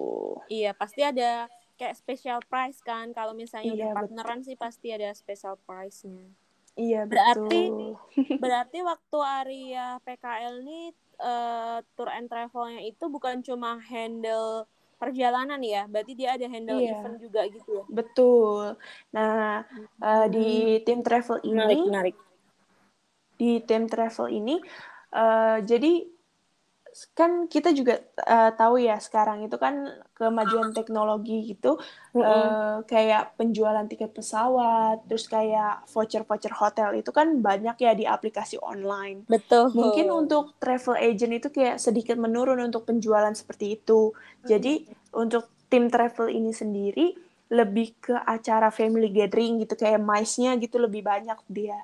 Iya 0.48 0.72
pasti 0.78 1.02
ada 1.02 1.50
kayak 1.76 1.98
special 2.00 2.40
price 2.48 2.80
kan 2.80 3.12
kalau 3.12 3.36
misalnya 3.36 3.74
iya, 3.74 3.76
udah 3.76 3.90
partneran 3.98 4.40
betul. 4.40 4.48
sih 4.48 4.56
pasti 4.56 4.88
ada 4.96 5.12
special 5.12 5.60
price-nya. 5.68 6.32
Iya 6.76 7.08
berarti 7.08 7.72
berarti 8.44 8.80
waktu 8.84 9.18
Arya 9.24 9.88
PKL 10.04 10.56
nih 10.68 10.86
uh, 11.24 11.80
tour 11.96 12.12
and 12.12 12.28
travelnya 12.28 12.84
itu 12.84 13.08
bukan 13.08 13.40
cuma 13.40 13.80
handle 13.80 14.68
perjalanan 14.96 15.60
ya, 15.60 15.88
berarti 15.92 16.16
dia 16.16 16.40
ada 16.40 16.48
handle 16.48 16.80
iya. 16.80 16.96
event 17.00 17.20
juga 17.20 17.42
gitu 17.52 17.84
ya. 17.84 17.86
Betul. 17.92 18.80
Nah 19.12 19.64
hmm. 19.68 19.88
uh, 20.00 20.28
di 20.32 20.80
tim 20.88 21.04
travel 21.04 21.44
ini, 21.44 21.52
menarik, 21.52 21.84
menarik. 21.84 22.16
di 23.36 23.52
tim 23.68 23.92
travel 23.92 24.28
ini, 24.32 24.56
uh, 25.12 25.60
jadi 25.60 26.15
kan 27.12 27.52
kita 27.52 27.76
juga 27.76 28.00
uh, 28.24 28.56
tahu 28.56 28.80
ya 28.80 28.96
sekarang 29.04 29.44
itu 29.44 29.60
kan 29.60 29.92
kemajuan 30.16 30.72
teknologi 30.72 31.44
gitu 31.52 31.76
mm 32.16 32.16
-hmm. 32.16 32.24
uh, 32.24 32.78
kayak 32.88 33.36
penjualan 33.36 33.84
tiket 33.84 34.16
pesawat 34.16 35.04
terus 35.04 35.28
kayak 35.28 35.84
voucher-voucher 35.92 36.56
hotel 36.56 36.96
itu 36.96 37.12
kan 37.12 37.44
banyak 37.44 37.76
ya 37.84 37.92
di 37.92 38.08
aplikasi 38.08 38.56
online. 38.64 39.28
Betul. 39.28 39.76
Mungkin 39.76 40.08
untuk 40.08 40.56
travel 40.56 40.96
agent 40.96 41.34
itu 41.36 41.48
kayak 41.52 41.84
sedikit 41.84 42.16
menurun 42.16 42.64
untuk 42.64 42.88
penjualan 42.88 43.36
seperti 43.36 43.76
itu. 43.76 44.16
Jadi 44.48 44.88
mm 44.88 44.88
-hmm. 44.88 45.22
untuk 45.28 45.52
tim 45.68 45.92
travel 45.92 46.32
ini 46.32 46.56
sendiri 46.56 47.12
lebih 47.52 48.00
ke 48.00 48.16
acara 48.16 48.72
family 48.74 49.12
gathering 49.12 49.62
gitu 49.62 49.78
kayak 49.78 50.02
mice-nya 50.02 50.56
gitu 50.58 50.80
lebih 50.80 51.04
banyak 51.04 51.38
dia. 51.52 51.78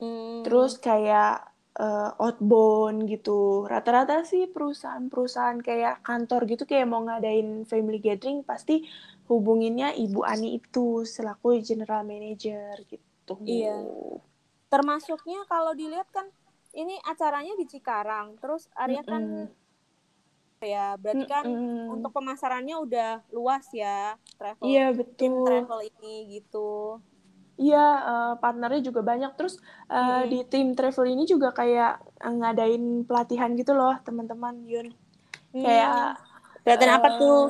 Mm. 0.00 0.42
Terus 0.48 0.80
kayak 0.80 1.55
uh, 1.76 2.10
outbound 2.16 3.06
gitu. 3.08 3.68
Rata-rata 3.68 4.24
sih 4.24 4.48
perusahaan-perusahaan 4.48 5.60
kayak 5.60 6.02
kantor 6.02 6.48
gitu 6.48 6.64
kayak 6.64 6.88
mau 6.88 7.04
ngadain 7.04 7.68
family 7.68 8.00
gathering 8.00 8.42
pasti 8.42 8.84
hubunginnya 9.26 9.92
Ibu 9.92 10.22
Ani 10.22 10.56
itu 10.58 11.04
selaku 11.04 11.60
general 11.60 12.06
manager 12.06 12.80
gitu. 12.88 13.34
Iya. 13.44 13.84
Termasuknya 14.70 15.44
kalau 15.46 15.74
dilihat 15.76 16.08
kan 16.10 16.26
ini 16.76 16.96
acaranya 17.08 17.56
di 17.56 17.64
Cikarang, 17.64 18.36
terus 18.36 18.68
Arya 18.76 19.00
mm 19.00 19.06
-mm. 19.06 19.12
kan 19.12 19.24
ya 20.56 20.96
berarti 20.96 21.24
kan 21.28 21.44
mm 21.44 21.52
-mm. 21.52 21.94
untuk 22.00 22.10
pemasarannya 22.16 22.76
udah 22.80 23.10
luas 23.28 23.68
ya 23.76 24.16
travel 24.40 24.64
iya, 24.64 24.88
betul. 24.92 25.44
travel 25.44 25.80
ini 25.84 26.40
gitu. 26.40 27.00
Iya, 27.56 27.86
uh, 28.04 28.32
partnernya 28.36 28.84
juga 28.84 29.00
banyak. 29.00 29.32
Terus 29.36 29.56
uh, 29.88 30.24
hmm. 30.24 30.28
di 30.28 30.38
tim 30.44 30.66
travel 30.76 31.08
ini 31.08 31.24
juga 31.24 31.56
kayak 31.56 32.20
ngadain 32.20 33.08
pelatihan 33.08 33.56
gitu 33.56 33.72
loh, 33.72 33.96
teman-teman 34.04 34.60
Yun. 34.68 34.92
Hmm. 35.56 35.64
Kayak 35.64 36.20
pelatihan 36.64 36.92
uh, 36.92 36.98
apa 37.00 37.08
tuh? 37.16 37.40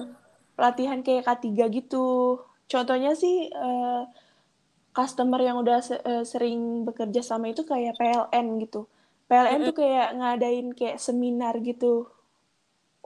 Pelatihan 0.55 0.99
kayak 1.03 1.27
K3 1.27 1.47
gitu. 1.75 2.39
Contohnya 2.71 3.19
sih 3.19 3.51
uh, 3.51 4.07
customer 4.95 5.43
yang 5.43 5.61
udah 5.61 5.79
se 5.83 5.99
uh, 5.99 6.23
sering 6.23 6.87
bekerja 6.87 7.21
sama 7.21 7.51
itu 7.51 7.67
kayak 7.67 7.99
PLN 7.99 8.63
gitu. 8.63 8.87
PLN 9.27 9.59
hmm. 9.59 9.69
tuh 9.69 9.77
kayak 9.83 10.09
ngadain 10.17 10.67
kayak 10.73 11.03
seminar 11.03 11.59
gitu 11.61 12.07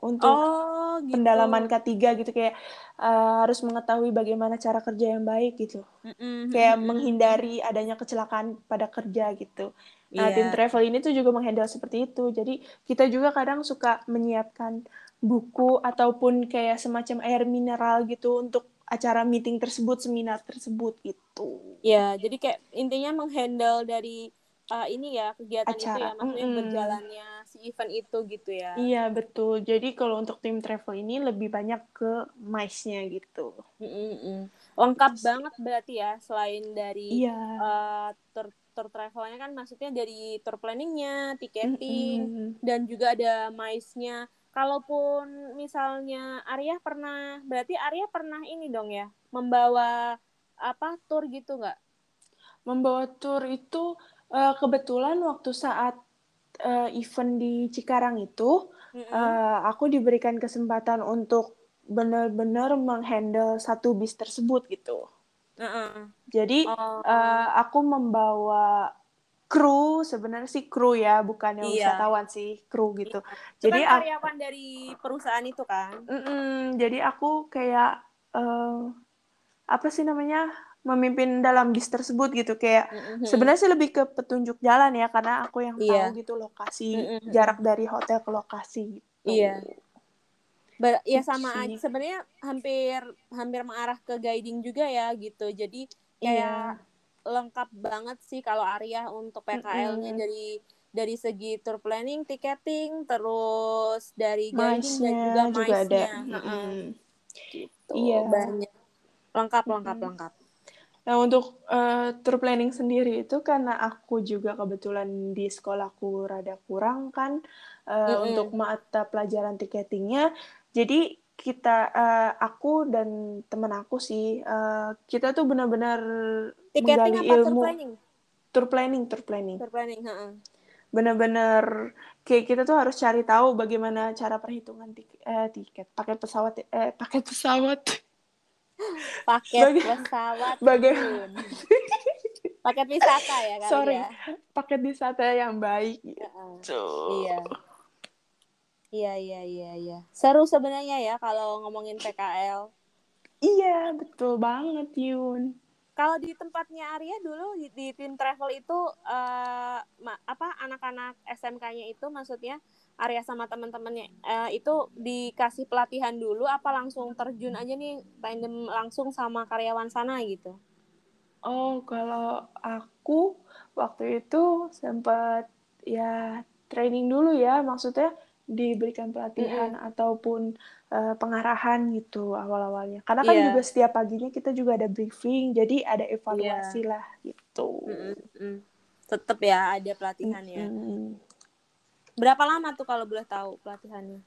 untuk 0.01 0.33
oh, 0.33 0.97
gitu. 1.05 1.21
pendalaman 1.21 1.69
K3 1.69 1.93
gitu 2.25 2.31
kayak 2.33 2.57
uh, 2.97 3.45
harus 3.45 3.61
mengetahui 3.61 4.11
bagaimana 4.13 4.57
cara 4.57 4.81
kerja 4.81 5.17
yang 5.17 5.25
baik 5.25 5.61
gitu. 5.61 5.85
Mm-hmm. 6.05 6.53
Kayak 6.53 6.77
menghindari 6.81 7.55
adanya 7.61 8.01
kecelakaan 8.01 8.61
pada 8.65 8.89
kerja 8.89 9.33
gitu. 9.37 9.77
Nah, 10.11 10.33
yeah. 10.33 10.35
tim 10.35 10.49
travel 10.51 10.83
ini 10.83 10.99
tuh 10.99 11.15
juga 11.15 11.31
menghandle 11.31 11.69
seperti 11.69 12.11
itu. 12.11 12.33
Jadi 12.33 12.65
kita 12.89 13.07
juga 13.13 13.31
kadang 13.31 13.63
suka 13.63 14.03
menyiapkan 14.11 14.83
buku 15.21 15.79
ataupun 15.85 16.49
kayak 16.49 16.81
semacam 16.81 17.21
air 17.23 17.45
mineral 17.45 18.09
gitu 18.09 18.41
untuk 18.41 18.67
acara 18.91 19.23
meeting 19.23 19.63
tersebut, 19.63 20.03
seminar 20.03 20.43
tersebut 20.43 20.99
gitu. 21.07 21.79
Ya, 21.85 22.19
jadi 22.19 22.37
kayak 22.43 22.59
intinya 22.75 23.23
menghandle 23.23 23.87
dari 23.87 24.35
uh, 24.71 24.87
ini 24.87 25.19
ya 25.19 25.35
kegiatan 25.35 25.75
Acara. 25.75 25.83
itu 25.91 26.01
ya 26.01 26.11
maksudnya 26.15 26.41
mm 26.41 26.47
-hmm. 26.47 26.59
berjalannya 26.63 27.29
si 27.51 27.57
event 27.67 27.91
itu 27.93 28.19
gitu 28.31 28.51
ya 28.55 28.73
iya 28.79 29.05
betul 29.11 29.61
jadi 29.61 29.89
kalau 29.99 30.23
untuk 30.23 30.39
tim 30.39 30.63
travel 30.63 30.95
ini 30.95 31.21
lebih 31.21 31.51
banyak 31.51 31.83
ke 31.91 32.31
mice-nya 32.39 33.05
gitu 33.11 33.53
mm 33.83 33.91
-hmm. 33.91 34.41
lengkap 34.79 35.13
Terus. 35.19 35.27
banget 35.27 35.55
berarti 35.59 35.95
ya 35.99 36.13
selain 36.23 36.65
dari 36.73 37.27
iya. 37.27 37.39
uh, 37.59 38.11
tour 38.33 38.49
tour 38.71 38.87
travelnya 38.89 39.37
kan 39.37 39.51
maksudnya 39.53 39.91
dari 39.91 40.39
tour 40.47 40.57
planningnya 40.63 41.35
tiketing 41.43 42.19
mm 42.23 42.31
-hmm. 42.31 42.49
dan 42.63 42.87
juga 42.87 43.13
ada 43.19 43.51
mice-nya 43.51 44.31
kalaupun 44.51 45.55
misalnya 45.55 46.43
Arya 46.47 46.79
pernah 46.83 47.39
berarti 47.47 47.75
Arya 47.79 48.07
pernah 48.11 48.43
ini 48.47 48.67
dong 48.71 48.91
ya 48.91 49.07
membawa 49.31 50.19
apa 50.59 50.99
tour 51.07 51.27
gitu 51.31 51.57
nggak 51.59 51.79
membawa 52.67 53.09
tour 53.09 53.41
itu 53.49 53.97
uh, 54.31 54.55
kebetulan 54.57 55.19
waktu 55.23 55.51
saat 55.55 55.99
uh, 56.65 56.89
event 56.91 57.39
di 57.39 57.69
Cikarang 57.71 58.19
itu 58.19 58.71
mm-hmm. 58.95 59.13
uh, 59.13 59.67
aku 59.69 59.91
diberikan 59.91 60.39
kesempatan 60.39 61.03
untuk 61.05 61.59
benar-benar 61.91 62.79
menghandle 62.79 63.59
satu 63.59 63.99
bis 63.99 64.15
tersebut 64.15 64.71
gitu. 64.71 65.11
Uh-uh. 65.61 66.09
Jadi 66.31 66.65
oh. 66.65 67.03
uh, 67.03 67.49
aku 67.59 67.79
membawa 67.83 68.95
kru 69.51 70.07
sebenarnya 70.07 70.47
sih 70.47 70.71
kru 70.71 70.95
ya 70.95 71.27
bukan 71.27 71.59
yang 71.59 71.71
iya. 71.75 71.91
wisatawan 71.91 72.31
sih 72.31 72.63
kru 72.71 72.95
gitu. 72.95 73.19
Iya. 73.19 73.59
Jadi 73.67 73.81
kan 73.83 73.91
karyawan 73.99 74.35
aku, 74.39 74.43
dari 74.47 74.69
perusahaan 74.95 75.43
itu 75.45 75.63
kan. 75.67 76.07
Mm-mm, 76.07 76.79
jadi 76.79 76.99
aku 77.11 77.51
kayak 77.51 77.99
uh, 78.39 78.95
apa 79.67 79.87
sih 79.91 80.07
namanya 80.07 80.55
memimpin 80.81 81.45
dalam 81.45 81.77
bis 81.77 81.93
tersebut 81.93 82.33
gitu 82.33 82.57
kayak 82.57 82.89
mm-hmm. 82.89 83.29
sebenarnya 83.29 83.61
sih 83.61 83.71
lebih 83.71 83.93
ke 83.93 84.03
petunjuk 84.17 84.57
jalan 84.65 84.97
ya 84.97 85.13
karena 85.13 85.45
aku 85.45 85.61
yang 85.61 85.77
yeah. 85.77 86.09
tahu 86.09 86.25
gitu 86.25 86.33
lokasi 86.41 86.91
mm-hmm. 86.97 87.29
jarak 87.29 87.59
dari 87.61 87.85
hotel 87.85 88.19
ke 88.25 88.31
lokasi 88.33 88.85
gitu. 88.97 89.29
Iya. 89.29 89.61
Ber- 90.81 91.05
ya 91.05 91.21
sama 91.21 91.53
aja 91.61 91.77
sebenarnya 91.77 92.25
hampir 92.41 93.05
hampir 93.29 93.61
mengarah 93.61 94.01
ke 94.01 94.17
guiding 94.17 94.65
juga 94.65 94.89
ya 94.89 95.13
gitu. 95.13 95.53
Jadi 95.53 95.85
kayak 96.17 96.81
yeah. 96.81 97.29
lengkap 97.29 97.69
banget 97.77 98.17
sih 98.25 98.41
kalau 98.41 98.65
Arya 98.65 99.13
untuk 99.13 99.45
PKL-nya 99.45 100.17
mm-hmm. 100.17 100.17
dari 100.17 100.49
dari 100.91 101.15
segi 101.21 101.61
tour 101.61 101.77
planning, 101.77 102.25
ticketing, 102.25 103.05
terus 103.05 104.17
dari 104.17 104.49
guiding 104.51 105.37
dan 105.37 105.53
juga, 105.53 105.61
juga 105.61 105.77
ada. 105.85 106.05
Mm-hmm. 106.25 106.73
Gitu. 107.53 107.93
Iya. 107.93 108.21
Banyak 108.25 108.73
lengkap 109.37 109.65
lengkap 109.69 109.97
mm-hmm. 110.01 110.09
lengkap. 110.09 110.40
Nah, 111.01 111.17
untuk 111.17 111.65
uh, 111.73 112.13
tour 112.21 112.37
planning 112.37 112.71
sendiri 112.77 113.25
itu 113.25 113.41
karena 113.41 113.81
aku 113.81 114.21
juga 114.21 114.53
kebetulan 114.53 115.33
di 115.33 115.49
sekolahku 115.49 116.29
rada 116.29 116.61
kurang 116.69 117.09
kan 117.09 117.41
uh, 117.89 117.95
mm 117.95 118.05
-hmm. 118.05 118.27
untuk 118.31 118.49
mata 118.53 119.09
pelajaran 119.09 119.57
tiketingnya. 119.57 120.33
Jadi 120.71 121.17
kita 121.41 121.89
uh, 121.89 122.33
aku 122.37 122.85
dan 122.85 123.41
teman 123.49 123.73
aku 123.73 123.97
sih 123.97 124.45
uh, 124.45 124.93
kita 125.09 125.33
tuh 125.33 125.49
benar-benar 125.49 126.01
menggali 126.77 127.25
ilmu 127.25 127.49
tour 127.49 127.65
planning? 127.65 127.93
tour 128.53 128.67
planning 128.69 129.03
tour 129.09 129.23
planning 129.25 129.57
tour 129.57 129.73
planning 129.73 129.99
benar-benar 130.91 131.95
kayak 132.27 132.45
kita 132.51 132.63
tuh 132.67 132.77
harus 132.77 132.99
cari 132.99 133.23
tahu 133.23 133.55
bagaimana 133.55 134.11
cara 134.13 134.43
perhitungan 134.43 134.91
tik 134.91 135.23
eh, 135.23 135.49
tiket 135.55 135.87
paket 135.95 136.19
pesawat 136.19 136.67
eh 136.67 136.91
paket 136.91 137.23
pesawat 137.23 137.81
paket 139.29 139.65
Baga- 139.65 139.85
pesawat 139.85 140.57
bagaimana 140.61 141.41
paket 142.67 142.87
wisata 142.93 143.37
ya 143.47 143.57
kali 143.57 143.71
sorry 143.73 143.97
ya. 143.97 144.09
paket 144.53 144.81
wisata 144.85 145.25
yang 145.33 145.57
baik. 145.57 145.99
Gitu 146.05 146.85
iya. 147.25 147.39
Iya 148.91 149.13
iya 149.23 149.41
iya 149.47 149.71
iya. 149.79 149.99
Seru 150.11 150.45
sebenarnya 150.51 150.99
ya 150.99 151.15
kalau 151.23 151.63
ngomongin 151.63 151.97
PKL 151.97 152.69
iya 153.41 153.97
betul 153.97 154.37
banget 154.37 154.93
Yun 154.99 155.57
kalau 156.01 156.17
di 156.25 156.33
tempatnya 156.41 156.85
Arya 156.97 157.17
dulu 157.27 157.47
di, 157.61 157.93
tim 157.99 158.13
travel 158.21 158.51
itu 158.61 158.79
ma- 160.07 160.23
apa 160.33 160.49
anak-anak 160.65 161.15
SMK-nya 161.29 161.87
itu 161.93 162.07
maksudnya 162.17 162.57
Arya 163.05 163.23
sama 163.25 163.45
teman-temannya 163.53 164.07
eh, 164.33 164.49
itu 164.59 164.75
dikasih 165.07 165.65
pelatihan 165.71 166.15
dulu 166.25 166.45
apa 166.57 166.69
langsung 166.79 167.09
terjun 167.19 167.55
aja 167.61 167.75
nih 167.83 167.95
tandem 168.23 168.55
langsung 168.69 169.09
sama 169.19 169.41
karyawan 169.51 169.89
sana 169.97 170.15
gitu? 170.33 170.53
Oh, 171.45 171.71
kalau 171.91 172.25
aku 172.61 173.13
waktu 173.81 174.03
itu 174.21 174.37
sempat 174.81 175.43
ya 175.97 176.03
training 176.71 177.07
dulu 177.13 177.29
ya, 177.45 177.51
maksudnya 177.71 178.09
diberikan 178.51 179.15
pelatihan 179.15 179.79
ataupun 179.79 180.59
eh, 180.91 181.15
pengarahan 181.23 181.81
gitu 181.95 182.35
awal-awalnya. 182.35 183.01
Karena 183.07 183.23
kan 183.23 183.35
Iya. 183.39 183.47
juga 183.47 183.61
setiap 183.63 183.91
paginya 183.95 184.29
kita 184.35 184.51
juga 184.51 184.75
ada 184.75 184.89
briefing, 184.91 185.55
jadi 185.55 185.77
ada 185.87 186.05
evaluasi 186.11 186.83
lah 186.83 187.05
gitu. 187.23 187.71
Mm-mm-mm. 187.87 188.55
tetep 189.11 189.39
ya 189.43 189.75
ada 189.75 189.93
pelatihan 189.99 190.45
ya 190.47 190.67
Mm-mm. 190.71 191.19
berapa 192.15 192.43
lama 192.47 192.69
tuh 192.79 192.87
kalau 192.87 193.03
boleh 193.11 193.27
tahu 193.27 193.59
pelatihannya 193.63 194.23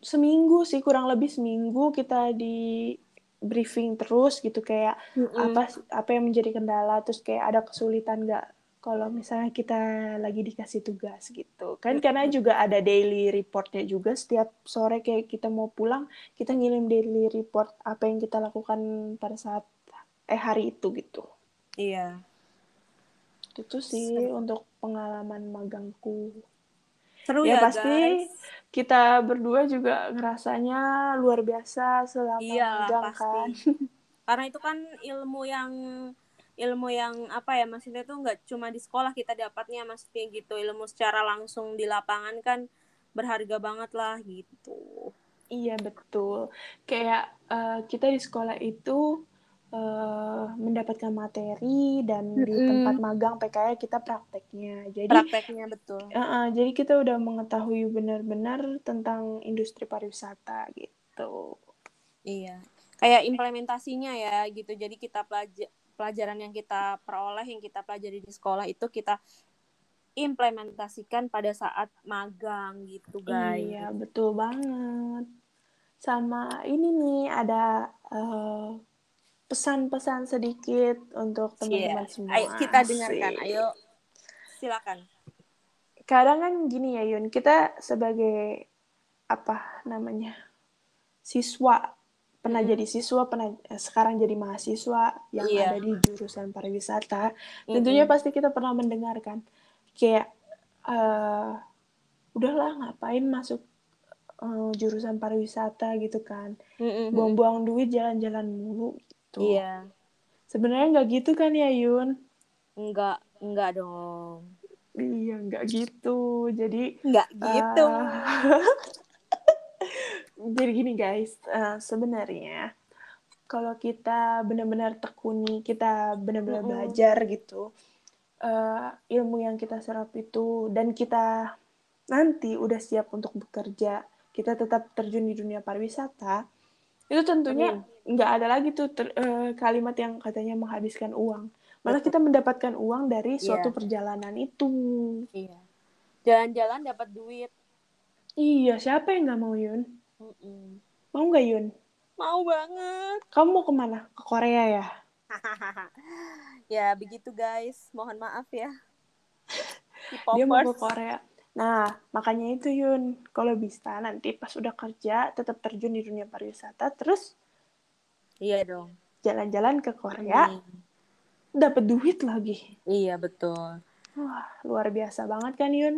Seminggu 0.00 0.64
sih, 0.64 0.80
kurang 0.80 1.04
lebih 1.12 1.28
seminggu 1.28 1.92
kita 1.92 2.32
di 2.32 2.96
briefing 3.40 3.96
terus 4.00 4.40
gitu 4.40 4.60
kayak 4.64 4.96
apa 5.36 5.68
apa 5.92 6.10
yang 6.16 6.24
menjadi 6.28 6.56
kendala, 6.56 7.04
terus 7.04 7.20
kayak 7.20 7.44
ada 7.52 7.60
kesulitan 7.64 8.24
nggak 8.24 8.44
kalau 8.80 9.12
misalnya 9.12 9.52
kita 9.52 9.76
lagi 10.16 10.40
dikasih 10.40 10.80
tugas 10.80 11.28
gitu. 11.28 11.76
Kan 11.84 12.00
karena 12.00 12.24
juga 12.32 12.56
ada 12.56 12.80
daily 12.80 13.28
reportnya 13.28 13.84
juga. 13.84 14.16
Setiap 14.16 14.48
sore 14.64 15.04
kayak 15.04 15.28
kita 15.28 15.52
mau 15.52 15.68
pulang 15.68 16.08
kita 16.40 16.56
ngirim 16.56 16.88
daily 16.88 17.28
report 17.28 17.76
apa 17.84 18.08
yang 18.08 18.16
kita 18.18 18.40
lakukan 18.40 18.80
pada 19.20 19.36
saat 19.36 19.64
eh 20.24 20.40
hari 20.40 20.72
itu 20.72 20.88
gitu. 20.96 21.28
Iya. 21.76 22.24
Itu 23.52 23.84
sih 23.84 24.32
untuk 24.32 24.64
pengalaman 24.80 25.52
magangku. 25.52 26.32
Seru 27.20 27.44
ya 27.44 27.60
ya, 27.60 27.60
pasti 27.60 27.92
guys. 28.24 28.32
kita 28.72 29.20
berdua 29.20 29.68
juga 29.68 30.08
ngerasanya 30.08 31.12
luar 31.20 31.44
biasa 31.44 32.08
selama 32.08 32.40
Iyalah, 32.40 32.88
magang 32.88 33.04
pasti. 33.12 33.20
kan. 33.20 33.50
Karena 34.30 34.44
itu 34.48 34.58
kan 34.62 34.78
ilmu 35.04 35.42
yang 35.44 35.70
ilmu 36.64 36.88
yang 37.00 37.14
apa 37.38 37.52
ya 37.60 37.64
maksudnya 37.72 38.02
tuh 38.08 38.16
nggak 38.22 38.38
cuma 38.50 38.66
di 38.74 38.80
sekolah 38.86 39.12
kita 39.18 39.32
dapatnya 39.42 39.80
maksudnya 39.90 40.24
gitu 40.38 40.54
ilmu 40.64 40.84
secara 40.92 41.20
langsung 41.30 41.66
di 41.80 41.84
lapangan 41.94 42.36
kan 42.46 42.60
berharga 43.16 43.56
banget 43.66 43.90
lah 44.00 44.16
gitu 44.32 44.78
Iya 45.50 45.74
betul. 45.86 46.38
Kayak 46.88 47.22
eh, 47.54 47.78
kita 47.90 48.06
di 48.14 48.20
sekolah 48.26 48.56
itu 48.70 48.90
eh, 49.74 50.44
mendapatkan 50.64 51.12
materi 51.22 52.02
dan 52.10 52.24
di 52.48 52.56
Mm-mm. 52.58 52.68
tempat 52.68 52.94
magang 53.04 53.34
PKL 53.40 53.76
kita 53.84 53.98
prakteknya. 54.06 54.74
Jadi 54.96 55.20
prakteknya 55.28 55.64
betul 55.72 56.04
eh, 56.18 56.18
eh, 56.36 56.46
jadi 56.56 56.70
kita 56.78 56.92
udah 57.02 57.16
mengetahui 57.28 57.82
benar-benar 57.96 58.60
tentang 58.88 59.22
industri 59.50 59.84
pariwisata 59.92 60.58
gitu. 60.78 61.58
iya 62.24 62.60
kayak 63.00 63.22
implementasinya 63.30 64.12
ya 64.24 64.44
gitu 64.52 64.72
jadi 64.76 64.94
kita 65.00 65.24
pelajar 65.28 65.68
pelajaran 66.00 66.40
yang 66.40 66.48
kita 66.50 66.96
peroleh 67.04 67.44
yang 67.44 67.60
kita 67.60 67.84
pelajari 67.84 68.24
di 68.24 68.32
sekolah 68.32 68.64
itu 68.64 68.88
kita 68.88 69.20
implementasikan 70.16 71.28
pada 71.28 71.52
saat 71.52 71.92
magang 72.02 72.88
gitu 72.88 73.20
guys 73.20 73.60
Iya 73.62 73.92
betul 73.92 74.32
banget. 74.32 75.28
Sama 76.00 76.64
ini 76.64 76.88
nih 76.90 77.22
ada 77.28 77.92
eh, 78.08 78.80
pesan-pesan 79.46 80.24
sedikit 80.24 80.96
untuk 81.12 81.52
teman-teman 81.60 82.06
Iya. 82.06 82.10
semua. 82.10 82.32
ayo 82.32 82.48
kita 82.56 82.78
dengarkan 82.80 83.32
ayo 83.42 83.66
silakan 84.56 84.98
kadang 86.06 86.38
kan 86.38 86.52
gini 86.66 86.94
ya 86.94 87.04
Yun, 87.06 87.30
kita 87.30 87.74
sebagai 87.78 88.66
apa 89.26 89.82
namanya 89.82 90.34
siswa 91.22 91.94
pernah 92.40 92.64
jadi 92.64 92.84
siswa 92.84 93.28
pernah 93.28 93.52
eh, 93.68 93.76
sekarang 93.76 94.16
jadi 94.16 94.32
mahasiswa 94.34 95.02
yang 95.30 95.46
Iya. 95.46 95.68
ada 95.68 95.78
di 95.78 95.92
jurusan 96.00 96.50
pariwisata, 96.50 97.36
tentunya 97.64 98.04
Mm-mm. 98.04 98.12
pasti 98.12 98.32
kita 98.32 98.48
pernah 98.48 98.72
mendengarkan 98.72 99.44
kayak 99.92 100.32
eh 100.88 101.52
udahlah 102.32 102.70
ngapain 102.80 103.24
masuk 103.26 103.60
eh, 104.40 104.70
jurusan 104.74 105.20
pariwisata 105.20 106.00
gitu 106.00 106.24
kan, 106.24 106.56
Mm-mm. 106.80 107.12
buang-buang 107.12 107.62
duit 107.62 107.92
jalan-jalan 107.92 108.48
mulu 108.48 108.96
gitu. 108.96 109.44
iya 109.46 109.84
Sebenarnya 110.48 110.86
nggak 110.98 111.08
gitu 111.12 111.30
kan 111.36 111.52
ya 111.52 111.70
Yun? 111.70 112.16
enggak 112.74 113.20
enggak 113.38 113.76
dong 113.76 114.48
Iya 114.90 115.36
nggak 115.46 115.64
gitu. 115.70 116.18
Jadi 116.50 116.98
enggak 117.06 117.28
gitu 117.30 117.86
Ah. 117.86 118.66
Jadi 120.40 120.70
gini 120.72 120.92
guys, 120.96 121.36
eh, 121.52 121.76
sebenarnya 121.76 122.72
kalau 123.44 123.76
kita 123.76 124.40
benar-benar 124.46 124.96
tekuni, 124.96 125.60
kita 125.60 126.16
benar-benar 126.16 126.64
belajar 126.64 127.16
gitu, 127.28 127.76
eh, 128.40 128.88
ilmu 129.12 129.44
yang 129.44 129.60
kita 129.60 129.84
serap 129.84 130.08
itu, 130.16 130.72
dan 130.72 130.96
kita 130.96 131.52
nanti 132.08 132.56
udah 132.56 132.80
siap 132.80 133.12
untuk 133.12 133.36
bekerja, 133.36 134.00
kita 134.32 134.56
tetap 134.56 134.96
terjun 134.96 135.28
di 135.28 135.36
dunia 135.36 135.60
pariwisata, 135.60 136.48
itu 137.10 137.22
tentunya 137.26 137.84
nggak 138.06 138.30
ada 138.40 138.46
lagi 138.48 138.72
tuh 138.72 138.88
ter- 138.88 139.12
eh, 139.12 139.52
kalimat 139.58 139.92
yang 139.98 140.22
katanya 140.22 140.56
menghabiskan 140.56 141.12
uang. 141.12 141.52
Malah 141.84 142.00
kita 142.00 142.16
mendapatkan 142.16 142.76
uang 142.76 143.08
dari 143.12 143.36
suatu 143.36 143.72
Iya. 143.72 143.76
perjalanan 143.76 144.34
itu. 144.36 144.70
iya 145.32 145.58
jalan-jalan 146.24 146.80
dapat 146.84 147.08
duit 147.12 147.50
Iya, 148.38 148.78
siapa 148.78 149.10
yang 149.10 149.26
nggak 149.26 149.40
mau 149.42 149.58
Yun? 149.58 149.82
Mau 151.12 151.24
nggak 151.32 151.46
Yun? 151.48 151.66
mau 152.20 152.44
banget 152.44 153.20
Kamu 153.32 153.48
mau 153.56 153.64
ke 153.64 153.72
mana? 153.72 153.98
Ke 154.12 154.22
Korea 154.22 154.62
ya? 154.68 154.84
ya 156.74 156.92
begitu 156.92 157.32
guys 157.32 157.88
mohon 157.96 158.20
maaf 158.20 158.44
ya 158.52 158.68
Dia 160.36 160.44
mau 160.44 160.60
ke. 160.60 160.76
Korea. 160.76 161.16
Nah, 161.56 161.86
makanya 162.10 162.46
itu 162.52 162.68
Yun, 162.70 163.18
kalau 163.32 163.54
bisa 163.58 163.98
nanti 163.98 164.30
pas 164.32 164.50
udah 164.54 164.70
kerja 164.70 165.30
tetap 165.32 165.58
terjun 165.58 165.94
di 165.94 166.02
dunia 166.02 166.26
pariwisata, 166.26 166.90
terus 166.94 167.34
iya 168.38 168.62
dong 168.62 168.94
jalan-jalan 169.22 169.80
ke 169.80 169.90
Korea, 169.94 170.46
Hmm. 170.50 170.80
dapat 171.50 171.84
duit 171.86 172.22
lagi. 172.22 172.78
iya 172.86 173.14
betul 173.16 173.82
Wah, 174.14 174.46
luar 174.62 174.90
biasa 174.90 175.26
banget 175.26 175.54
kan 175.56 175.72
Yun? 175.72 175.96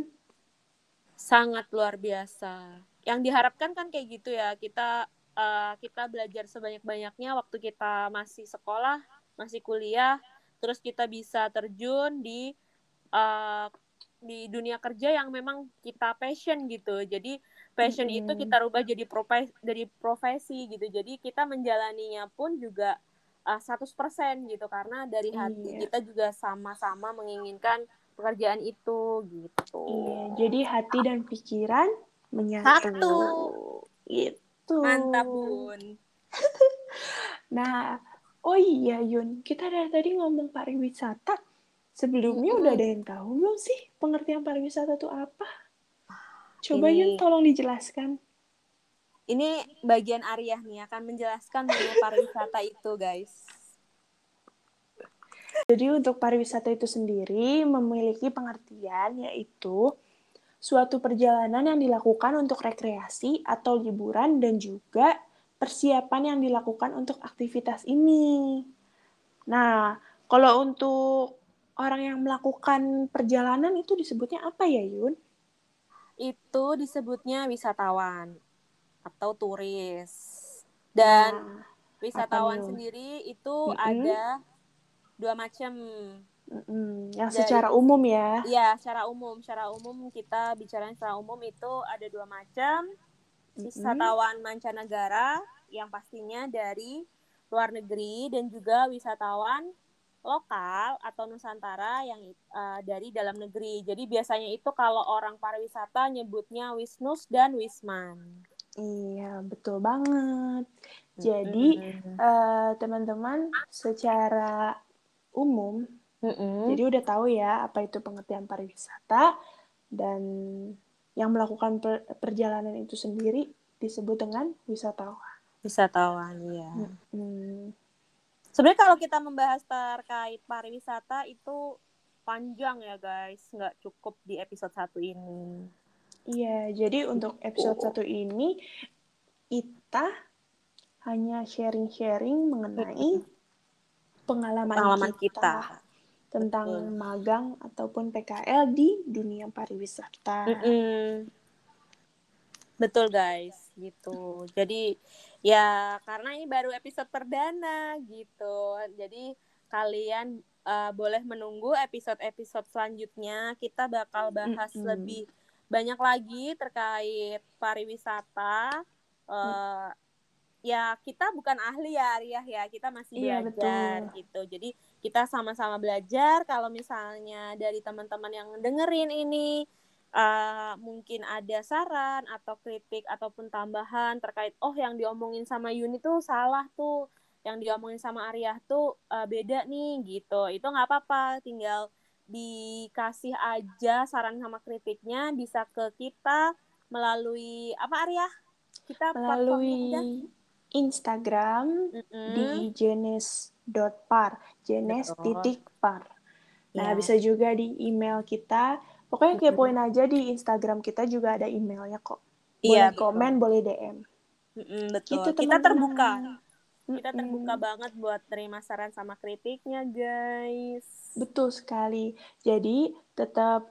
sangat 1.16 1.66
luar 1.70 1.94
biasa. 1.96 2.82
Yang 3.02 3.18
diharapkan 3.26 3.70
kan 3.74 3.90
kayak 3.90 4.06
gitu 4.20 4.30
ya, 4.34 4.54
kita 4.54 5.06
eh, 5.34 5.72
kita 5.82 6.06
belajar 6.06 6.44
sebanyak-banyaknya 6.46 7.30
waktu 7.34 7.56
kita 7.58 8.12
masih 8.12 8.46
sekolah, 8.46 9.02
masih 9.34 9.58
kuliah, 9.64 10.20
terus 10.62 10.78
kita 10.78 11.08
bisa 11.10 11.48
terjun 11.50 12.22
di 12.22 12.54
eh, 13.10 13.68
di 14.22 14.46
dunia 14.46 14.78
kerja 14.78 15.10
yang 15.18 15.34
memang 15.34 15.66
kita 15.82 16.14
passion 16.14 16.70
gitu. 16.70 17.02
Jadi 17.02 17.42
passion 17.74 18.06
Mm-mm. 18.06 18.22
itu 18.22 18.32
kita 18.46 18.62
rubah 18.62 18.86
jadi 18.86 19.02
profesi, 19.02 19.50
jadi 19.58 19.90
profesi 19.98 20.70
gitu. 20.70 20.86
Jadi 20.86 21.18
kita 21.18 21.42
menjalaninya 21.42 22.30
pun 22.30 22.54
juga 22.54 23.02
eh, 23.42 23.58
100% 23.58 24.46
gitu 24.46 24.70
karena 24.70 25.10
dari 25.10 25.34
hati 25.34 25.74
Iya. 25.74 25.90
kita 25.90 25.98
juga 26.06 26.30
sama-sama 26.30 27.10
menginginkan 27.18 27.82
pekerjaan 28.14 28.62
itu 28.62 29.26
gitu. 29.26 29.82
Iya, 29.90 30.20
jadi 30.38 30.58
hati 30.70 30.98
dan 31.02 31.26
pikiran 31.26 31.90
menyatu. 32.32 32.66
Satu. 32.66 33.16
Itu. 34.08 34.76
Mantap, 34.80 35.26
Bun. 35.28 35.82
Nah, 37.52 38.00
oh 38.48 38.56
iya 38.56 39.04
Yun, 39.04 39.44
kita 39.44 39.68
dari 39.68 39.92
tadi 39.92 40.16
ngomong 40.16 40.48
pariwisata. 40.48 41.36
Sebelumnya 41.92 42.56
Mm-mm. 42.56 42.62
udah 42.64 42.72
ada 42.72 42.86
yang 42.88 43.04
tahu 43.04 43.28
belum 43.36 43.56
sih 43.60 43.76
pengertian 44.00 44.40
pariwisata 44.40 44.96
itu 44.96 45.12
apa? 45.12 45.44
Coba 46.64 46.88
Ini- 46.88 46.96
Yun 46.96 47.10
tolong 47.20 47.44
dijelaskan. 47.44 48.16
Ini 49.28 49.60
bagian 49.84 50.24
Arya 50.24 50.56
nih 50.64 50.88
akan 50.88 51.12
menjelaskan 51.12 51.68
mengenai 51.68 52.00
pariwisata 52.00 52.58
itu, 52.64 52.90
guys. 52.96 53.32
Jadi 55.68 55.92
untuk 55.92 56.16
pariwisata 56.16 56.72
itu 56.72 56.88
sendiri 56.88 57.62
memiliki 57.68 58.32
pengertian 58.32 59.28
yaitu 59.28 59.92
suatu 60.62 60.96
perjalanan 61.04 61.64
yang 61.74 61.78
dilakukan 61.84 62.32
untuk 62.42 62.62
rekreasi 62.68 63.42
atau 63.54 63.72
liburan 63.84 64.38
dan 64.42 64.54
juga 64.62 65.08
persiapan 65.60 66.22
yang 66.34 66.38
dilakukan 66.46 66.90
untuk 67.00 67.18
aktivitas 67.28 67.82
ini. 67.96 68.62
Nah, 69.52 69.98
kalau 70.30 70.52
untuk 70.66 71.38
orang 71.84 72.02
yang 72.08 72.18
melakukan 72.22 73.10
perjalanan 73.14 73.74
itu 73.82 73.92
disebutnya 73.98 74.40
apa 74.46 74.64
ya, 74.70 74.82
Yun? 74.86 75.14
Itu 76.16 76.78
disebutnya 76.78 77.50
wisatawan 77.50 78.38
atau 79.02 79.30
turis. 79.34 80.12
Dan 80.94 81.32
Nah, 81.32 81.66
wisatawan 82.02 82.60
sendiri 82.62 83.24
itu 83.26 83.56
Mm-mm. 83.70 83.78
ada 83.78 84.22
dua 85.18 85.34
macam. 85.34 85.72
Mm-mm, 86.50 87.14
yang 87.14 87.30
Dari- 87.30 87.38
secara 87.44 87.68
umum 87.70 88.00
ya. 88.02 88.42
Iya, 88.46 88.74
secara 88.80 89.06
umum, 89.06 89.38
secara 89.44 89.70
umum 89.70 90.10
kita 90.10 90.56
bicara 90.58 90.90
secara 90.90 91.14
umum 91.18 91.38
itu 91.44 91.72
ada 91.86 92.06
dua 92.08 92.26
macam. 92.26 92.88
Wisatawan 93.52 94.40
mancanegara 94.40 95.36
yang 95.68 95.92
pastinya 95.92 96.48
dari 96.48 97.04
luar 97.52 97.68
negeri 97.68 98.32
dan 98.32 98.48
juga 98.48 98.88
wisatawan 98.88 99.68
lokal 100.24 100.96
atau 101.04 101.28
nusantara 101.28 102.06
yang 102.06 102.32
uh, 102.54 102.80
dari 102.80 103.12
dalam 103.12 103.36
negeri. 103.36 103.84
Jadi 103.84 104.08
biasanya 104.08 104.48
itu 104.48 104.72
kalau 104.72 105.04
orang 105.04 105.36
pariwisata 105.36 106.08
nyebutnya 106.08 106.72
wisnus 106.72 107.28
dan 107.28 107.52
wisman. 107.52 108.46
Iya, 108.72 109.44
betul 109.44 109.84
banget. 109.84 110.64
Jadi, 111.20 111.76
Mm-mm. 111.76 112.16
eh, 112.16 112.70
teman-teman, 112.80 113.52
secara 113.68 114.80
umum, 115.36 115.84
Mm-mm. 116.22 116.70
jadi 116.70 116.82
udah 116.86 117.02
tahu 117.02 117.24
ya 117.34 117.66
apa 117.66 117.82
itu 117.82 117.98
pengertian 117.98 118.46
pariwisata 118.46 119.34
dan 119.90 120.22
yang 121.12 121.28
melakukan 121.28 121.82
per- 121.82 122.06
perjalanan 122.22 122.72
itu 122.78 122.96
sendiri 122.96 123.52
disebut 123.82 124.22
dengan 124.24 124.54
wisatawan. 124.64 125.36
wisatawan 125.60 126.38
ya. 126.54 126.72
Hmm, 127.12 127.74
Sebenarnya 128.52 128.80
kalau 128.84 128.96
kita 129.00 129.18
membahas 129.18 129.64
terkait 129.64 130.40
pariwisata 130.44 131.24
itu 131.24 131.76
panjang 132.22 132.78
ya 132.84 132.96
guys, 133.00 133.40
nggak 133.50 133.80
cukup 133.80 134.14
di 134.28 134.36
episode 134.38 134.72
satu 134.76 135.00
ini. 135.00 135.66
Iya, 136.28 136.70
jadi 136.70 137.10
untuk 137.10 137.40
episode 137.42 137.82
satu 137.82 138.04
ini 138.04 138.60
kita 139.50 140.06
hanya 141.08 141.42
sharing-sharing 141.42 142.46
mengenai 142.52 143.26
pengalaman, 144.22 144.76
Pengalaman 144.78 145.12
kita, 145.18 145.40
kita. 145.42 145.81
Tentang 146.32 146.68
Betul. 146.72 146.96
magang 146.96 147.46
ataupun 147.60 148.08
PKL 148.08 148.72
di 148.72 149.04
dunia 149.04 149.52
pariwisata. 149.52 150.48
Mm-mm. 150.48 151.28
Betul 152.80 153.12
guys, 153.12 153.70
gitu. 153.76 154.48
Jadi 154.56 154.96
ya 155.44 156.00
karena 156.08 156.34
ini 156.34 156.48
baru 156.48 156.72
episode 156.72 157.06
perdana 157.12 158.00
gitu. 158.08 158.80
Jadi 158.96 159.36
kalian 159.68 160.40
uh, 160.64 160.90
boleh 160.96 161.20
menunggu 161.22 161.76
episode-episode 161.76 162.66
selanjutnya. 162.72 163.52
Kita 163.60 163.86
bakal 163.86 164.32
bahas 164.32 164.72
Mm-mm. 164.72 164.88
lebih 164.88 165.28
banyak 165.68 166.00
lagi 166.00 166.56
terkait 166.56 167.44
pariwisata. 167.60 168.82
Uh, 169.28 169.92
ya 170.62 170.94
kita 171.02 171.34
bukan 171.34 171.58
ahli 171.58 171.98
ya 171.98 172.06
Arya 172.16 172.40
ya, 172.46 172.62
kita 172.70 172.88
masih 172.94 173.18
Iya, 173.18 173.42
belajar 173.42 173.96
betul. 174.06 174.16
gitu. 174.22 174.40
Jadi 174.56 174.68
kita 175.02 175.26
sama-sama 175.26 175.76
belajar. 175.82 176.46
Kalau 176.46 176.70
misalnya 176.70 177.58
dari 177.58 177.82
teman-teman 177.82 178.30
yang 178.30 178.48
dengerin 178.62 179.10
ini 179.10 179.66
uh, 180.14 180.74
mungkin 180.78 181.26
ada 181.26 181.60
saran 181.64 182.24
atau 182.30 182.56
kritik 182.62 183.02
ataupun 183.08 183.48
tambahan 183.50 184.20
terkait 184.22 184.54
oh 184.62 184.72
yang 184.76 184.94
diomongin 184.94 185.42
sama 185.48 185.72
Yuni 185.74 185.98
tuh 185.98 186.22
salah 186.22 186.68
tuh 186.78 187.08
yang 187.42 187.58
diomongin 187.58 187.98
sama 187.98 188.30
Arya 188.30 188.62
tuh 188.70 188.94
uh, 189.10 189.26
beda 189.26 189.66
nih 189.66 189.98
gitu 190.06 190.46
itu 190.52 190.62
nggak 190.62 190.86
apa-apa 190.86 191.42
tinggal 191.42 191.90
dikasih 192.30 193.34
aja 193.34 194.06
saran 194.06 194.38
sama 194.38 194.62
kritiknya 194.62 195.34
bisa 195.34 195.66
ke 195.74 195.90
kita 195.98 196.54
melalui 196.86 197.74
apa 197.82 198.06
Arya 198.06 198.28
kita 198.86 199.14
Melalui 199.14 199.90
Instagram 200.72 201.92
Mm-mm. 201.92 202.28
di 202.32 202.48
jenis.par, 202.72 204.40
jenis 204.62 205.12
titik 205.20 205.60
par. 205.78 206.08
Nah, 206.72 206.90
Iya. 206.90 206.96
bisa 206.96 207.14
juga 207.16 207.52
di 207.52 207.76
email 207.78 208.24
kita. 208.24 208.80
Pokoknya 209.06 209.36
kepoin 209.38 209.76
aja 209.76 210.08
di 210.08 210.32
Instagram 210.32 210.80
kita 210.80 211.04
juga 211.04 211.36
ada 211.36 211.44
emailnya 211.44 212.00
kok. 212.00 212.24
Iya, 212.60 212.88
Boleh 212.88 212.88
betul. 212.88 213.00
komen, 213.04 213.32
boleh 213.36 213.60
DM. 213.60 213.96
Mm-mm, 214.52 214.84
betul 214.90 215.12
Gitu, 215.14 215.28
kita 215.38 215.56
teman-teman. 215.56 215.64
terbuka 215.64 216.10
kita 216.82 217.10
terbuka 217.14 217.54
banget 217.56 217.92
buat 217.94 218.20
terima 218.26 218.58
saran 218.58 218.90
sama 218.90 219.14
kritiknya 219.14 219.86
guys 219.86 221.14
Betul 221.14 221.48
sekali. 221.48 222.12
Jadi, 222.40 222.90
tetap 223.12 223.68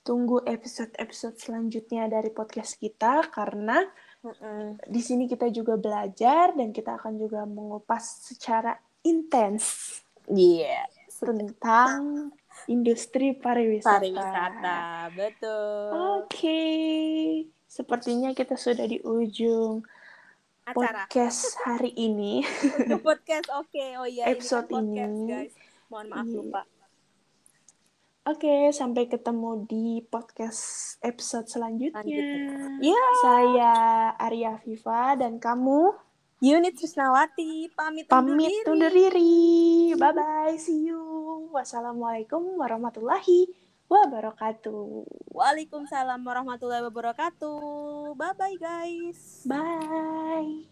tunggu 0.00 0.40
episode-episode 0.42 1.36
selanjutnya 1.36 2.08
dari 2.08 2.30
podcast 2.30 2.74
kita 2.74 3.28
karena 3.28 3.84
Mm-mm. 4.20 4.76
di 4.84 5.00
sini 5.00 5.24
kita 5.24 5.48
juga 5.48 5.74
belajar 5.74 6.52
dan 6.52 6.70
kita 6.70 6.94
akan 6.94 7.16
juga 7.16 7.42
mengupas 7.42 8.04
secara 8.22 8.74
intens 9.00 9.96
Iya, 10.26 10.84
tentang 11.18 12.28
industri 12.66 13.32
pariwisata. 13.32 13.98
pariwisata, 13.98 14.78
betul. 15.10 15.88
Oke, 16.20 16.62
sepertinya 17.64 18.30
kita 18.30 18.54
sudah 18.54 18.84
di 18.84 19.00
ujung 19.00 19.82
Acara 20.62 21.08
podcast 21.08 21.56
hari 21.60 21.90
ini. 21.92 22.44
untuk 22.78 23.02
podcast, 23.08 23.48
oke. 23.50 23.84
Oh 23.96 24.06
iya, 24.06 24.28
Episode 24.28 24.68
ini 24.68 24.70
kan 24.70 24.84
podcast, 24.86 25.16
ini. 25.16 25.26
guys. 25.26 25.54
Mohon 25.88 26.06
maaf 26.06 26.28
lupa. 26.30 26.62
Oke, 28.28 28.68
sampai 28.76 29.08
ketemu 29.08 29.64
di 29.64 30.04
podcast 30.04 30.96
episode 31.00 31.48
selanjutnya. 31.48 32.04
Selanjutnya. 32.04 32.84
Iya. 32.84 33.04
Saya 33.24 33.74
Arya 34.20 34.60
Viva 34.60 35.16
dan 35.16 35.40
kamu 35.40 35.96
Unit 36.44 36.76
Trisnawati 36.76 37.72
pamit 37.72 38.04
pamit 38.08 38.64
undur 38.68 38.92
diri. 38.92 39.92
Bye 39.96 40.12
bye, 40.12 40.56
see 40.60 40.92
you. 40.92 41.00
Wassalamualaikum 41.48 42.60
warahmatullahi 42.60 43.48
wabarakatuh. 43.88 45.08
Waalaikumsalam 45.32 46.20
warahmatullahi 46.20 46.84
wabarakatuh. 46.92 47.60
Bye 48.20 48.36
bye 48.36 48.56
guys. 48.60 49.48
Bye. 49.48 50.69